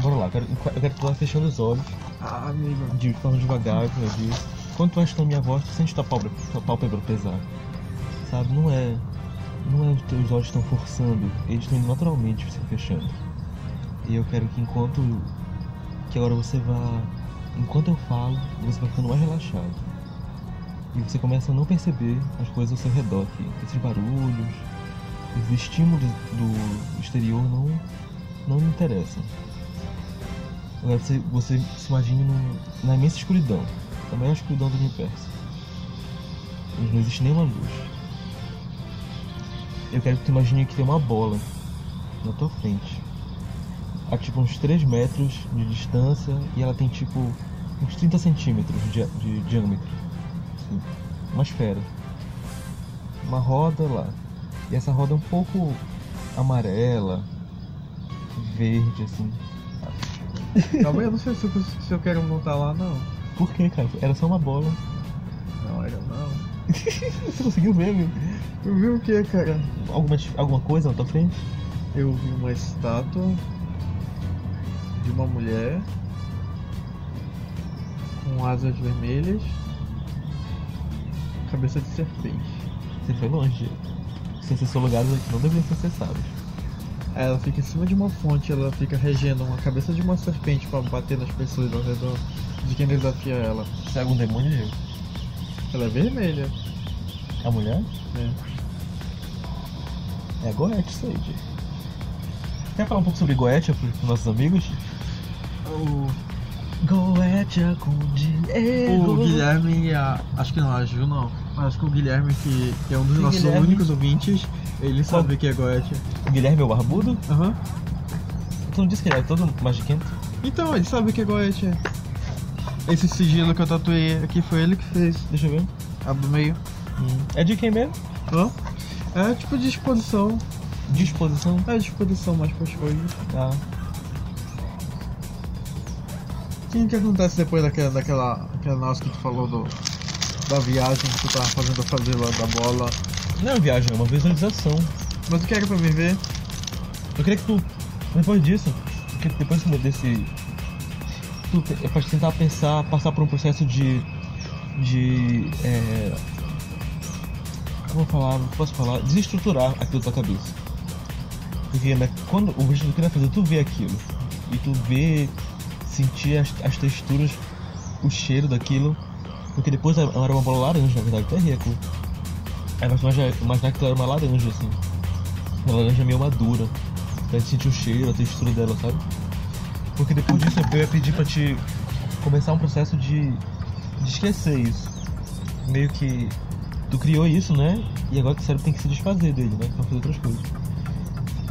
Bora 0.00 0.14
lá, 0.16 0.24
eu 0.26 0.30
quero, 0.30 0.46
eu 0.46 0.80
quero 0.80 0.94
que 0.94 1.00
tu 1.00 1.06
vá 1.06 1.14
fechando 1.14 1.46
os 1.46 1.60
olhos 1.60 1.84
Ah, 2.18 2.48
amigo. 2.48 2.96
de 2.96 3.12
forma 3.14 3.36
devagar, 3.36 3.88
como 3.90 4.06
eu 4.06 4.10
disse. 4.10 4.40
Quando 4.76 4.92
tu 4.92 4.94
vai 4.96 5.04
escutando 5.04 5.26
minha 5.28 5.40
voz, 5.40 5.62
tu 5.64 5.70
sente 5.70 5.94
tua 5.94 6.02
pálpebra, 6.02 6.32
tua 6.50 6.60
pálpebra 6.62 6.98
pesar. 7.06 7.38
Sabe? 8.30 8.52
Não 8.54 8.70
é. 8.70 8.96
Não 9.70 9.84
é 9.84 9.92
os 9.92 10.02
teus 10.02 10.32
olhos 10.32 10.46
estão 10.46 10.62
forçando, 10.62 11.30
eles 11.46 11.64
estão 11.64 11.78
indo 11.78 11.86
naturalmente 11.86 12.50
se 12.50 12.58
fechando. 12.60 13.04
E 14.06 14.14
eu 14.14 14.24
quero 14.24 14.48
que 14.48 14.60
enquanto. 14.60 15.20
Que 16.10 16.18
agora 16.18 16.34
você 16.34 16.58
vá. 16.58 17.02
Enquanto 17.56 17.88
eu 17.88 17.96
falo, 18.08 18.40
você 18.62 18.80
vai 18.80 18.88
ficando 18.88 19.08
mais 19.08 19.20
relaxado. 19.20 19.70
E 20.94 21.00
você 21.00 21.18
começa 21.18 21.52
a 21.52 21.54
não 21.54 21.64
perceber 21.64 22.20
as 22.40 22.48
coisas 22.50 22.72
ao 22.72 22.78
seu 22.78 22.92
redor 22.92 23.22
aqui. 23.22 23.48
Esses 23.64 23.80
barulhos, 23.80 24.54
os 25.36 25.50
estímulos 25.50 26.02
do 26.32 27.00
exterior 27.00 27.42
não, 27.48 27.66
não 28.46 28.56
me 28.60 28.68
interessam. 28.68 29.22
Agora 30.82 30.98
você, 30.98 31.18
você 31.30 31.58
se 31.78 31.88
imagine 31.88 32.24
num- 32.24 32.56
na 32.84 32.94
imensa 32.94 33.16
escuridão, 33.16 33.64
a 34.12 34.16
maior 34.16 34.32
escuridão 34.32 34.68
do 34.68 34.76
universo. 34.76 35.28
Onde 36.80 36.92
não 36.92 37.00
existe 37.00 37.22
nenhuma 37.22 37.42
luz. 37.42 37.70
Eu 39.92 40.00
quero 40.00 40.16
que 40.16 40.24
tu 40.24 40.30
imagine 40.30 40.66
que 40.66 40.74
tem 40.74 40.84
uma 40.84 40.98
bola 40.98 41.38
na 42.24 42.32
tua 42.32 42.48
frente. 42.50 43.00
A 44.10 44.18
tipo 44.18 44.40
uns 44.40 44.58
3 44.58 44.84
metros 44.84 45.40
de 45.54 45.64
distância 45.66 46.36
e 46.56 46.62
ela 46.62 46.74
tem 46.74 46.88
tipo 46.88 47.18
uns 47.82 47.96
30 47.96 48.18
centímetros 48.18 48.76
de, 48.92 49.04
de 49.06 49.40
diâmetro. 49.42 49.88
Uma 51.32 51.42
esfera. 51.42 51.80
Uma 53.24 53.38
roda 53.38 53.84
lá. 53.84 54.06
E 54.70 54.76
essa 54.76 54.92
roda 54.92 55.12
é 55.12 55.16
um 55.16 55.20
pouco 55.20 55.72
amarela, 56.36 57.22
verde, 58.56 59.02
assim. 59.02 59.30
Aí, 60.54 60.82
eu 60.82 61.10
não 61.10 61.18
sei 61.18 61.34
se 61.34 61.44
eu, 61.44 61.50
se 61.62 61.92
eu 61.92 61.98
quero 61.98 62.22
montar 62.22 62.54
lá, 62.54 62.74
não. 62.74 62.96
Por 63.36 63.50
que, 63.52 63.68
cara? 63.70 63.88
Era 64.00 64.14
só 64.14 64.26
uma 64.26 64.38
bola. 64.38 64.70
Não, 65.64 65.82
era 65.84 65.96
não. 65.96 66.28
Você 67.26 67.42
conseguiu 67.42 67.72
ver, 67.74 67.90
amigo? 67.90 68.10
Eu 68.64 68.76
vi 68.76 68.88
o 68.88 69.00
que, 69.00 69.22
cara? 69.24 69.60
Alguma, 69.88 70.16
alguma 70.36 70.60
coisa 70.60 70.90
na 70.90 70.94
tua 70.94 71.06
frente? 71.06 71.34
Eu 71.94 72.12
vi 72.12 72.30
uma 72.30 72.52
estátua 72.52 73.34
de 75.04 75.10
uma 75.10 75.26
mulher 75.26 75.80
com 78.24 78.46
asas 78.46 78.76
vermelhas, 78.78 79.42
cabeça 81.52 81.80
de 81.80 81.88
serpente. 81.88 82.40
Você 83.06 83.14
foi 83.14 83.28
longe. 83.28 83.68
Você 84.40 84.54
acessou 84.54 84.82
lugares 84.82 85.08
que 85.08 85.32
não 85.32 85.40
deveriam 85.40 85.64
ser 85.68 85.74
acessados. 85.74 86.22
Ela 87.14 87.38
fica 87.38 87.60
em 87.60 87.62
cima 87.62 87.84
de 87.86 87.94
uma 87.94 88.08
fonte, 88.08 88.50
ela 88.52 88.72
fica 88.72 88.96
regendo 88.96 89.44
uma 89.44 89.56
cabeça 89.58 89.92
de 89.92 90.00
uma 90.00 90.16
serpente 90.16 90.66
pra 90.66 90.80
bater 90.82 91.18
nas 91.18 91.30
pessoas 91.32 91.72
ao 91.72 91.82
redor 91.82 92.16
de 92.66 92.74
quem 92.74 92.86
desafia 92.86 93.34
ela. 93.34 93.64
Você 93.84 93.98
é 93.98 94.02
algum 94.02 94.16
demônio? 94.16 94.68
Ela 95.74 95.84
é 95.84 95.88
vermelha, 95.88 96.48
A 97.44 97.50
mulher? 97.50 97.82
né? 98.14 98.32
É 100.44 100.48
a 100.48 100.52
Goethe, 100.52 100.98
Diego. 101.00 101.20
Quer 102.76 102.86
falar 102.86 103.00
um 103.00 103.04
pouco 103.04 103.18
sobre 103.18 103.34
Goethe 103.34 103.72
para 103.72 103.88
os 103.88 104.08
nossos 104.08 104.26
amigos? 104.28 104.64
O, 105.66 106.06
Goethe 106.86 107.76
com 107.78 107.90
Diego. 108.14 109.12
o 109.12 109.16
Guilherme 109.18 109.88
e 109.88 109.94
a. 109.94 110.20
Acho 110.36 110.52
que 110.54 110.60
não, 110.60 110.72
a 110.72 110.84
Ju 110.84 111.06
não. 111.06 111.30
Acho 111.56 111.78
que 111.78 111.84
o 111.86 111.90
Guilherme, 111.90 112.34
que, 112.34 112.74
que 112.88 112.94
é 112.94 112.98
um 112.98 113.04
dos 113.04 113.16
Sim, 113.16 113.22
nossos 113.22 113.40
Guilherme. 113.42 113.66
únicos 113.66 113.90
ouvintes, 113.90 114.46
ele 114.80 115.04
sabe 115.04 115.36
que 115.36 115.46
é 115.46 115.52
Goethe. 115.52 115.94
Guilherme 116.30 116.62
é 116.62 116.64
o 116.64 116.68
barbudo? 116.68 117.16
Aham. 117.30 117.54
Tu 118.74 118.80
não 118.80 118.88
disse 118.88 119.02
que 119.02 119.08
ele 119.10 119.18
é 119.18 119.22
todo 119.22 119.48
magiquento? 119.62 120.04
Então, 120.42 120.74
ele 120.74 120.84
sabe 120.84 121.12
que 121.12 121.20
é 121.20 121.24
Goethe. 121.24 121.70
Esse 122.88 123.06
sigilo 123.06 123.54
que 123.54 123.62
eu 123.62 123.66
tatuei 123.66 124.22
aqui 124.24 124.42
foi 124.42 124.62
ele 124.62 124.76
que 124.76 124.84
fez. 124.86 125.16
Deixa 125.30 125.46
eu 125.46 125.52
ver. 125.52 125.62
A 126.06 126.12
do 126.12 126.28
meio. 126.28 126.56
Hum. 126.98 127.18
É 127.34 127.44
de 127.44 127.54
quem 127.56 127.70
mesmo? 127.70 127.92
Hã? 128.32 128.50
É 129.14 129.34
tipo 129.34 129.56
de 129.58 129.68
exposição. 129.68 130.38
Disposição? 130.88 131.62
É 131.66 131.78
disposição 131.78 132.34
mais 132.34 132.50
para 132.52 132.64
as 132.64 132.74
coisas. 132.74 133.16
Ah. 133.34 133.50
O 136.74 136.86
que 136.88 136.96
acontece 136.96 137.36
depois 137.36 137.62
daquela, 137.62 137.90
daquela 137.90 138.48
aquela 138.54 138.76
nossa 138.76 139.04
que 139.04 139.10
tu 139.10 139.18
falou 139.18 139.46
do, 139.46 139.66
da 140.52 140.58
viagem 140.58 141.10
que 141.10 141.20
tu 141.20 141.32
tava 141.32 141.46
fazendo 141.46 141.82
fazer 141.82 142.14
lá 142.14 142.28
da 142.30 142.46
bola? 142.60 142.90
Não 143.42 143.52
é 143.52 143.54
uma 143.54 143.60
viagem, 143.60 143.88
é 143.90 143.94
uma 143.94 144.04
visualização. 144.04 144.78
Mas 145.30 145.42
o 145.42 145.46
que 145.46 145.54
era 145.54 145.66
pra 145.66 145.78
me 145.78 145.90
ver? 145.90 146.14
Eu 147.16 147.24
queria 147.24 147.38
que 147.38 147.44
tu, 147.44 147.62
depois 148.14 148.42
disso, 148.42 148.74
que 149.22 149.30
depois 149.30 149.62
desse. 149.62 150.22
Tu 151.50 151.64
é 151.82 151.88
pra 151.88 152.02
tentar 152.02 152.32
pensar, 152.32 152.84
passar 152.84 153.12
por 153.12 153.24
um 153.24 153.26
processo 153.26 153.64
de. 153.64 154.02
de. 154.82 155.50
É, 155.64 156.14
como 157.88 158.02
eu 158.02 158.06
falar, 158.06 158.38
não 158.38 158.48
posso 158.48 158.74
falar? 158.74 159.00
Desestruturar 159.00 159.70
aquilo 159.80 160.02
da 160.02 160.12
tua 160.12 160.22
cabeça. 160.22 160.54
Porque 161.70 161.94
né, 161.94 162.10
quando 162.28 162.50
o 162.58 162.66
vídeo 162.66 162.84
que 162.84 162.88
eu 162.88 162.92
queria 162.92 163.10
fazer, 163.10 163.28
tu 163.28 163.42
vê 163.42 163.60
aquilo. 163.60 163.96
E 164.52 164.58
tu 164.58 164.72
vê, 164.86 165.30
sentir 165.86 166.36
as, 166.36 166.52
as 166.62 166.76
texturas, 166.76 167.30
o 168.02 168.10
cheiro 168.10 168.46
daquilo. 168.46 168.94
Porque 169.54 169.70
depois 169.70 169.98
era 169.98 170.10
era 170.10 170.32
uma 170.32 170.42
bola 170.42 170.66
laranja, 170.66 170.94
na 170.96 171.02
verdade, 171.02 171.26
até 171.26 171.38
rico. 171.38 171.70
Aí 172.80 172.88
mas 172.88 173.00
imaginar 173.40 173.72
que 173.72 173.78
ela 173.78 173.90
era 173.90 173.94
uma 173.94 174.06
laranja, 174.06 174.48
assim. 174.48 174.68
Uma 175.66 175.76
laranja 175.76 176.04
meio 176.04 176.18
madura. 176.18 176.66
Pra 177.30 177.38
gente 177.38 177.50
sentir 177.50 177.68
o 177.68 177.72
cheiro, 177.72 178.10
a 178.10 178.12
textura 178.12 178.50
dela, 178.52 178.76
sabe? 178.80 178.98
Porque 179.96 180.14
depois 180.14 180.42
disso 180.42 180.60
eu 180.72 180.78
ia 180.78 180.86
pedir 180.86 181.12
pra 181.12 181.24
te 181.24 181.56
começar 182.24 182.52
um 182.52 182.58
processo 182.58 182.96
de, 182.96 183.30
de 183.30 184.08
esquecer 184.08 184.58
isso. 184.58 184.90
Meio 185.68 185.88
que 185.90 186.28
tu 186.90 186.98
criou 186.98 187.26
isso, 187.26 187.56
né? 187.56 187.82
E 188.10 188.18
agora 188.18 188.34
teu 188.34 188.44
cérebro 188.44 188.64
tem 188.64 188.72
que 188.72 188.80
se 188.82 188.88
desfazer 188.88 189.32
dele, 189.32 189.56
né? 189.58 189.68
Pra 189.74 189.84
fazer 189.84 189.94
outras 189.96 190.18
coisas. 190.18 190.42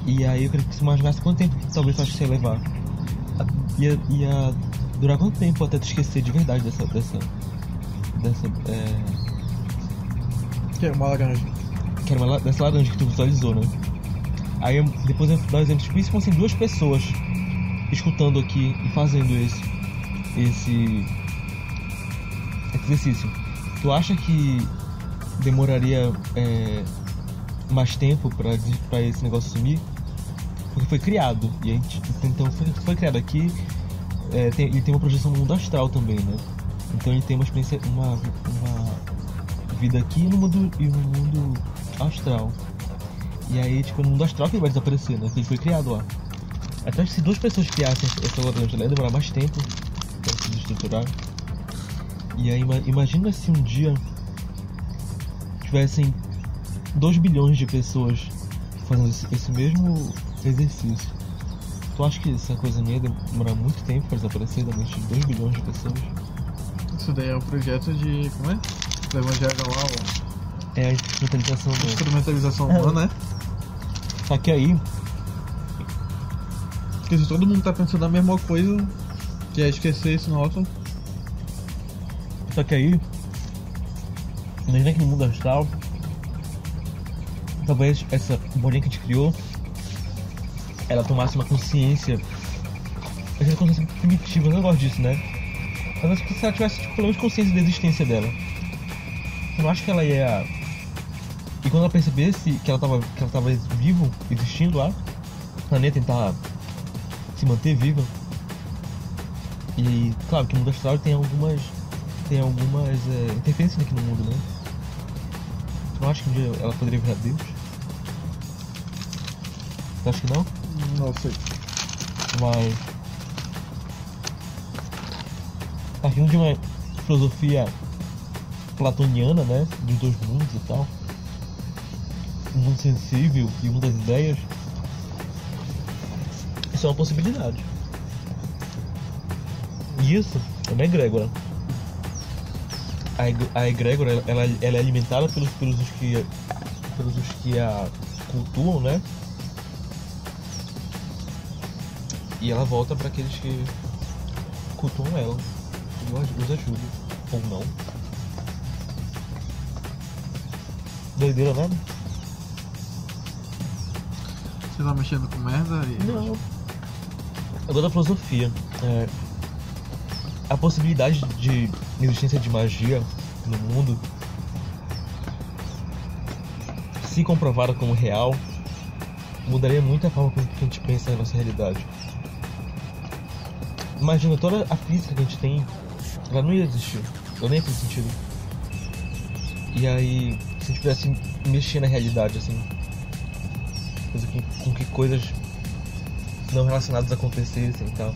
E 0.05 0.25
aí 0.25 0.45
eu 0.45 0.51
queria 0.51 0.65
que 0.65 0.75
você 0.75 0.81
imaginasse 0.81 1.21
quanto 1.21 1.37
tempo 1.37 1.55
talvez 1.73 1.95
tu 1.95 2.01
acha 2.01 2.17
que 2.17 2.23
ia 2.23 2.29
levar. 2.29 2.61
Ia, 3.77 3.99
ia 4.09 4.53
durar 4.99 5.17
quanto 5.17 5.39
tempo 5.39 5.63
até 5.63 5.79
tu 5.79 5.83
esquecer 5.83 6.21
de 6.21 6.31
verdade 6.31 6.63
dessa. 6.63 6.85
dessa. 6.87 7.19
Dessa. 8.21 8.47
É, 8.69 8.95
Que 10.79 10.85
é 10.87 10.91
uma 10.91 11.07
laranja. 11.07 11.45
que 12.05 12.13
era 12.13 12.23
uma, 12.23 12.39
dessa 12.39 12.63
laranja 12.63 12.91
que 12.91 12.97
tu 12.97 13.05
visualizou, 13.05 13.55
né? 13.55 13.61
Aí 14.61 14.77
eu- 14.77 14.85
depois 15.05 15.29
eu 15.29 15.37
dar 15.51 15.57
um 15.59 15.61
exemplo 15.61 15.83
tipo, 15.83 15.97
isso 15.99 16.11
fossem 16.11 16.33
duas 16.33 16.53
pessoas 16.53 17.03
escutando 17.91 18.39
aqui 18.39 18.75
e 18.85 18.89
fazendo 18.89 19.31
esse 19.35 19.61
esse 20.37 21.05
exercício. 22.85 23.29
Tu 23.81 23.91
acha 23.91 24.15
que 24.15 24.65
demoraria 25.43 26.11
é, 26.35 26.83
mais 27.71 27.95
tempo 27.95 28.29
pra 28.35 29.01
esse 29.01 29.23
negócio 29.23 29.51
sumir? 29.51 29.79
Porque 30.73 30.87
foi 30.87 30.99
criado 30.99 31.51
e 31.63 31.71
a 31.71 31.73
gente 31.73 32.01
então 32.23 32.49
foi, 32.51 32.67
foi 32.67 32.95
criado 32.95 33.17
aqui. 33.17 33.51
é, 34.31 34.49
tem, 34.51 34.67
ele 34.67 34.81
tem 34.81 34.93
uma 34.93 34.99
projeção 34.99 35.31
no 35.31 35.39
mundo 35.39 35.53
astral 35.53 35.89
também, 35.89 36.17
né? 36.19 36.33
Então 36.93 37.13
ele 37.13 37.21
tem 37.21 37.35
uma 37.35 37.43
experiência, 37.43 37.79
uma, 37.87 38.13
uma 38.13 39.75
vida 39.79 39.99
aqui 39.99 40.23
no 40.23 40.37
mundo 40.37 40.71
e 40.79 40.87
no 40.87 40.97
mundo 40.97 41.53
astral. 41.99 42.51
E 43.49 43.59
aí, 43.59 43.83
tipo, 43.83 44.01
no 44.03 44.11
mundo 44.11 44.23
astral 44.23 44.47
que 44.49 44.55
ele 44.55 44.61
vai 44.61 44.69
desaparecer, 44.69 45.17
né? 45.17 45.25
Porque 45.25 45.39
ele 45.41 45.47
foi 45.47 45.57
criado 45.57 45.91
lá. 45.91 46.05
Até 46.85 47.05
se 47.05 47.21
duas 47.21 47.37
pessoas 47.37 47.69
criassem 47.69 48.09
essa 48.23 48.41
laranja, 48.41 48.75
ela 48.75 48.83
ia 48.83 48.89
demorar 48.89 49.11
mais 49.11 49.29
tempo 49.29 49.57
pra 50.21 50.33
se 50.33 50.49
desestruturar. 50.49 51.03
E 52.37 52.49
aí, 52.49 52.61
ima- 52.61 52.81
imagina 52.85 53.31
se 53.31 53.51
um 53.51 53.61
dia 53.61 53.93
tivessem 55.63 56.13
2 56.95 57.17
bilhões 57.17 57.57
de 57.57 57.65
pessoas 57.65 58.27
fazendo 58.87 59.09
esse, 59.09 59.27
esse 59.33 59.51
mesmo 59.51 60.11
exercício. 60.43 61.09
Tu 61.95 62.03
acha 62.03 62.19
que 62.19 62.31
essa 62.33 62.55
coisa 62.55 62.81
ia 62.89 62.99
demorar 62.99 63.53
muito 63.55 63.81
tempo 63.83 64.07
pra 64.07 64.15
desaparecer 64.17 64.63
da 64.65 64.75
mente 64.75 64.95
de 64.99 65.05
2 65.07 65.25
bilhões 65.25 65.53
de 65.55 65.61
pessoas? 65.61 65.93
Daí 67.13 67.29
é 67.29 67.35
o 67.35 67.41
projeto 67.41 67.93
de. 67.93 68.29
como 68.37 68.51
é? 68.51 68.59
Do 69.09 69.17
Evangelho 69.19 69.53
lá, 69.75 69.83
o 69.83 70.79
É 70.79 70.87
a 70.87 70.93
instrumentalização 70.93 71.73
do. 71.73 71.85
instrumentalização 71.87 72.71
É. 72.71 72.79
humana, 72.79 73.01
né? 73.05 73.09
Só 74.27 74.37
que 74.37 74.51
aí, 74.51 74.79
Porque 77.01 77.17
se 77.17 77.27
todo 77.27 77.45
mundo 77.45 77.61
tá 77.61 77.73
pensando 77.73 78.05
a 78.05 78.09
mesma 78.09 78.37
coisa, 78.39 78.87
que 79.53 79.61
é 79.61 79.67
esquecer 79.67 80.13
esse 80.13 80.29
nosso. 80.29 80.63
Só 82.55 82.63
que 82.63 82.73
aí, 82.73 82.99
imagina 84.65 84.93
que 84.93 84.99
no 84.99 85.07
mundo 85.07 85.25
astral, 85.25 85.67
talvez 87.67 88.05
essa 88.11 88.39
bolinha 88.55 88.81
que 88.81 88.87
a 88.87 88.91
gente 88.91 88.99
criou, 89.03 89.33
ela 90.87 91.03
tomasse 91.03 91.35
uma 91.35 91.43
consciência, 91.43 92.17
essa 93.41 93.55
consciência 93.57 93.85
primitiva, 93.99 94.47
eu 94.47 94.53
não 94.53 94.61
gosto 94.61 94.79
disso, 94.79 95.01
né? 95.01 95.21
Mas 96.01 96.11
acho 96.11 96.23
que 96.25 96.33
se 96.33 96.45
ela 96.45 96.53
tivesse 96.53 96.81
tipo, 96.81 96.95
pelo 96.95 97.07
menos 97.07 97.21
consciência 97.21 97.53
da 97.53 97.61
existência 97.61 98.05
dela, 98.05 98.27
eu 99.57 99.63
não 99.63 99.69
acho 99.69 99.83
que 99.83 99.91
ela 99.91 100.03
ia. 100.03 100.45
E 101.63 101.69
quando 101.69 101.83
ela 101.83 101.89
percebesse 101.89 102.53
que 102.63 102.71
ela 102.71 102.79
tava, 102.79 102.99
que 102.99 103.21
ela 103.21 103.31
tava 103.31 103.49
vivo, 103.77 104.09
existindo 104.31 104.77
lá, 104.77 104.89
o 104.89 105.61
planeta 105.69 105.99
tentar 105.99 106.33
se 107.37 107.45
manter 107.45 107.75
viva. 107.75 108.03
E 109.77 110.13
claro 110.29 110.47
que 110.47 110.55
o 110.55 110.57
mundo 110.57 110.69
astral 110.69 110.97
tem 110.97 111.13
algumas 111.13 111.61
tem 112.31 112.39
algumas 112.39 112.97
é, 113.07 113.33
interferências 113.33 113.81
aqui 113.81 113.93
no 113.93 114.01
mundo, 114.03 114.23
né? 114.23 114.37
Tu 115.95 116.01
não 116.01 116.09
acha 116.09 116.23
que 116.23 116.29
um 116.29 116.33
dia 116.33 116.51
ela 116.61 116.73
poderia 116.73 116.99
virar 116.99 117.15
Deus? 117.15 117.41
Tu 120.03 120.09
acha 120.09 120.21
que 120.21 120.33
não? 120.33 120.45
Não 120.97 121.13
sei. 121.21 121.31
Mas. 122.39 122.90
Partindo 126.01 126.29
de 126.29 126.37
uma 126.37 126.55
filosofia 127.05 127.65
platoniana, 128.77 129.43
né? 129.43 129.67
Dos 129.83 129.97
dois 129.97 130.15
mundos 130.27 130.47
e 130.55 130.59
tal. 130.67 130.87
O 132.55 132.57
mundo 132.57 132.81
sensível 132.81 133.49
e 133.63 133.69
mundo 133.69 133.87
das 133.87 133.95
ideias. 134.01 134.37
Isso 136.73 136.87
é 136.87 136.89
uma 136.89 136.95
possibilidade. 136.95 137.63
E 140.01 140.15
isso 140.15 140.41
é 140.69 140.73
uma 140.73 140.83
egrégora. 140.83 141.29
A, 143.17 143.29
eg- 143.29 143.51
a 143.53 143.67
egrégora, 143.67 144.23
ela, 144.25 144.43
ela 144.61 144.77
é 144.77 144.79
alimentada 144.79 145.29
pelos, 145.29 145.49
pelos 145.51 145.79
os 145.79 145.89
que, 145.91 146.25
pelos 146.97 147.15
os 147.15 147.27
que 147.43 147.59
a 147.59 147.87
cultuam, 148.31 148.79
né? 148.81 148.99
E 152.41 152.51
ela 152.51 152.65
volta 152.65 152.95
para 152.95 153.07
aqueles 153.09 153.33
que 153.35 153.63
cultuam 154.75 155.15
ela. 155.15 155.37
E 156.09 156.13
os- 156.13 156.43
os 156.43 156.51
ajuda. 156.51 156.79
Ou 157.31 157.41
não. 157.49 157.63
Doideira, 161.17 161.53
né? 161.53 161.69
Você 164.75 164.83
tá 164.83 164.93
mexendo 164.93 165.27
com 165.29 165.37
merda 165.39 165.81
e. 165.85 166.03
Não. 166.05 166.35
Agora 167.67 167.83
da 167.83 167.89
filosofia. 167.89 168.51
É, 168.83 169.07
a 170.49 170.57
possibilidade 170.57 171.19
de 171.37 171.69
existência 172.01 172.39
de 172.39 172.49
magia 172.49 173.01
no 173.45 173.57
mundo, 173.73 173.97
se 177.05 177.23
comprovada 177.23 177.73
como 177.73 177.93
real, 177.93 178.35
mudaria 179.47 179.81
muito 179.81 180.07
a 180.07 180.09
forma 180.09 180.31
como 180.31 180.47
a 180.55 180.59
gente 180.59 180.79
pensa 180.81 181.11
na 181.11 181.17
nossa 181.17 181.33
realidade. 181.35 181.85
Imagina, 183.99 184.35
toda 184.37 184.65
a 184.69 184.75
física 184.75 185.13
que 185.13 185.21
a 185.21 185.23
gente 185.23 185.37
tem, 185.37 185.63
ela 186.31 186.41
não 186.41 186.53
ia 186.53 186.63
existir. 186.63 187.01
Ela 187.39 187.49
nem 187.49 187.61
fazer 187.61 187.75
sentido. 187.75 188.09
E 189.75 189.87
aí, 189.87 190.37
se 190.59 190.63
a 190.63 190.67
gente 190.67 190.81
pudesse 190.81 191.13
mexer 191.47 191.79
na 191.79 191.87
realidade, 191.87 192.37
assim, 192.37 192.57
fazer 194.11 194.27
com, 194.27 194.41
com 194.63 194.73
que 194.73 194.85
coisas 194.85 195.33
não 196.53 196.65
relacionadas 196.65 197.11
acontecessem 197.11 197.87
e 197.87 197.91
tal. 197.91 198.13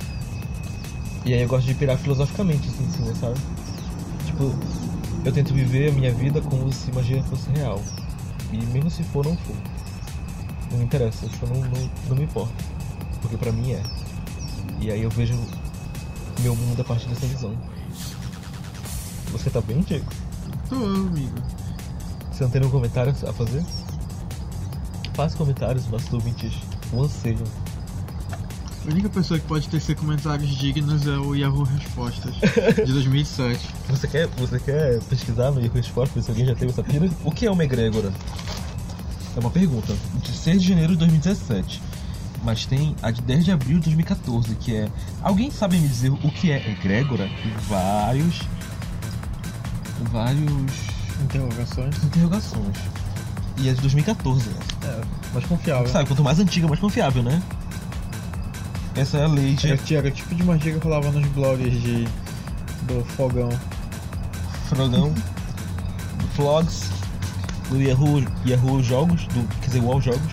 E 1.25 1.33
aí 1.33 1.41
eu 1.41 1.47
gosto 1.47 1.65
de 1.65 1.73
pirar 1.73 1.97
filosoficamente 1.97 2.67
assim, 2.67 2.89
cima, 2.91 3.15
sabe? 3.15 3.39
Tipo, 4.25 4.53
eu 5.23 5.31
tento 5.31 5.53
viver 5.53 5.89
a 5.89 5.93
minha 5.93 6.13
vida 6.13 6.41
como 6.41 6.71
se 6.71 6.91
magia 6.91 7.23
fosse 7.23 7.49
real. 7.51 7.81
E 8.51 8.57
mesmo 8.67 8.89
se 8.89 9.03
for, 9.03 9.25
não 9.25 9.35
for. 9.37 9.55
Não 10.71 10.77
me 10.77 10.85
interessa, 10.85 11.25
isso 11.25 11.45
não, 11.47 11.61
não, 11.61 11.89
não 12.09 12.15
me 12.15 12.23
importa. 12.23 12.53
Porque 13.21 13.37
pra 13.37 13.51
mim 13.51 13.71
é. 13.71 13.81
E 14.79 14.91
aí 14.91 15.01
eu 15.01 15.09
vejo 15.09 15.33
meu 16.41 16.55
mundo 16.55 16.81
a 16.81 16.83
partir 16.83 17.07
dessa 17.07 17.25
visão. 17.25 17.55
Você 19.31 19.49
tá 19.49 19.61
bem, 19.61 19.81
Diego? 19.81 20.05
Tô, 20.69 20.75
amigo. 20.75 21.35
Você 22.31 22.43
não 22.43 22.51
tem 22.51 22.61
nenhum 22.61 22.71
comentário 22.71 23.11
a 23.27 23.33
fazer? 23.33 23.63
Faça 25.13 25.37
comentários, 25.37 25.87
nossos 25.87 26.11
ouvintes 26.11 26.53
o 26.91 27.03
anseiam. 27.03 27.43
A 28.85 28.91
única 28.91 29.09
pessoa 29.09 29.39
que 29.39 29.47
pode 29.47 29.67
tecer 29.67 29.95
comentários 29.95 30.49
dignos 30.49 31.07
é 31.07 31.17
o 31.17 31.33
Yahoo 31.33 31.63
Respostas 31.63 32.35
de 32.75 32.91
2007. 32.93 33.67
Você 33.89 34.07
quer, 34.07 34.27
você 34.27 34.59
quer 34.59 35.01
pesquisar 35.03 35.51
no 35.51 35.59
Yahoo 35.59 35.73
Respostas 35.75 36.25
se 36.25 36.31
alguém 36.31 36.45
já 36.45 36.53
teve 36.53 36.71
essa 36.71 36.83
pira? 36.83 37.09
O 37.23 37.31
que 37.31 37.45
é 37.47 37.51
uma 37.51 37.63
egrégora? 37.63 38.11
É 39.35 39.39
uma 39.39 39.49
pergunta. 39.49 39.95
De 40.21 40.31
6 40.31 40.61
de 40.61 40.67
janeiro 40.69 40.93
de 40.93 40.99
2017. 40.99 41.81
Mas 42.43 42.65
tem 42.67 42.95
a 43.01 43.09
de 43.09 43.21
10 43.23 43.45
de 43.45 43.51
abril 43.51 43.77
de 43.79 43.85
2014, 43.85 44.53
que 44.55 44.75
é. 44.75 44.87
Alguém 45.23 45.49
sabe 45.49 45.79
me 45.79 45.87
dizer 45.87 46.11
o 46.11 46.31
que 46.31 46.51
é 46.51 46.69
egrégora? 46.69 47.25
E 47.25 47.49
vários. 47.67 48.39
Vários. 50.11 50.71
Interrogações. 51.23 52.03
interrogações. 52.03 52.77
E 53.57 53.69
é 53.69 53.73
de 53.73 53.81
2014, 53.81 54.49
né? 54.49 54.55
É, 54.83 55.01
mais 55.33 55.45
confiável. 55.45 55.87
Sabe, 55.87 56.07
quanto 56.07 56.23
mais 56.23 56.39
antiga, 56.39 56.67
mais 56.67 56.79
confiável, 56.79 57.23
né? 57.23 57.41
Essa 58.95 59.17
é 59.19 59.23
a 59.23 59.27
lei 59.27 59.53
de 59.53 59.67
Era, 59.67 59.79
era 59.91 60.07
o 60.07 60.11
tipo 60.11 60.35
de 60.35 60.43
magia 60.43 60.73
que 60.73 60.83
rolava 60.83 61.11
nos 61.11 61.25
blogs 61.29 61.81
de, 61.81 62.05
do 62.83 63.03
fogão. 63.15 63.49
Frogão, 64.67 65.11
do 65.11 66.27
Flogs, 66.35 66.89
do 67.69 67.81
Yahoo, 67.81 68.23
Yahoo 68.45 68.83
Jogos, 68.83 69.25
do, 69.27 69.47
quer 69.59 69.67
dizer, 69.67 69.81
UOL 69.81 70.01
Jogos. 70.01 70.31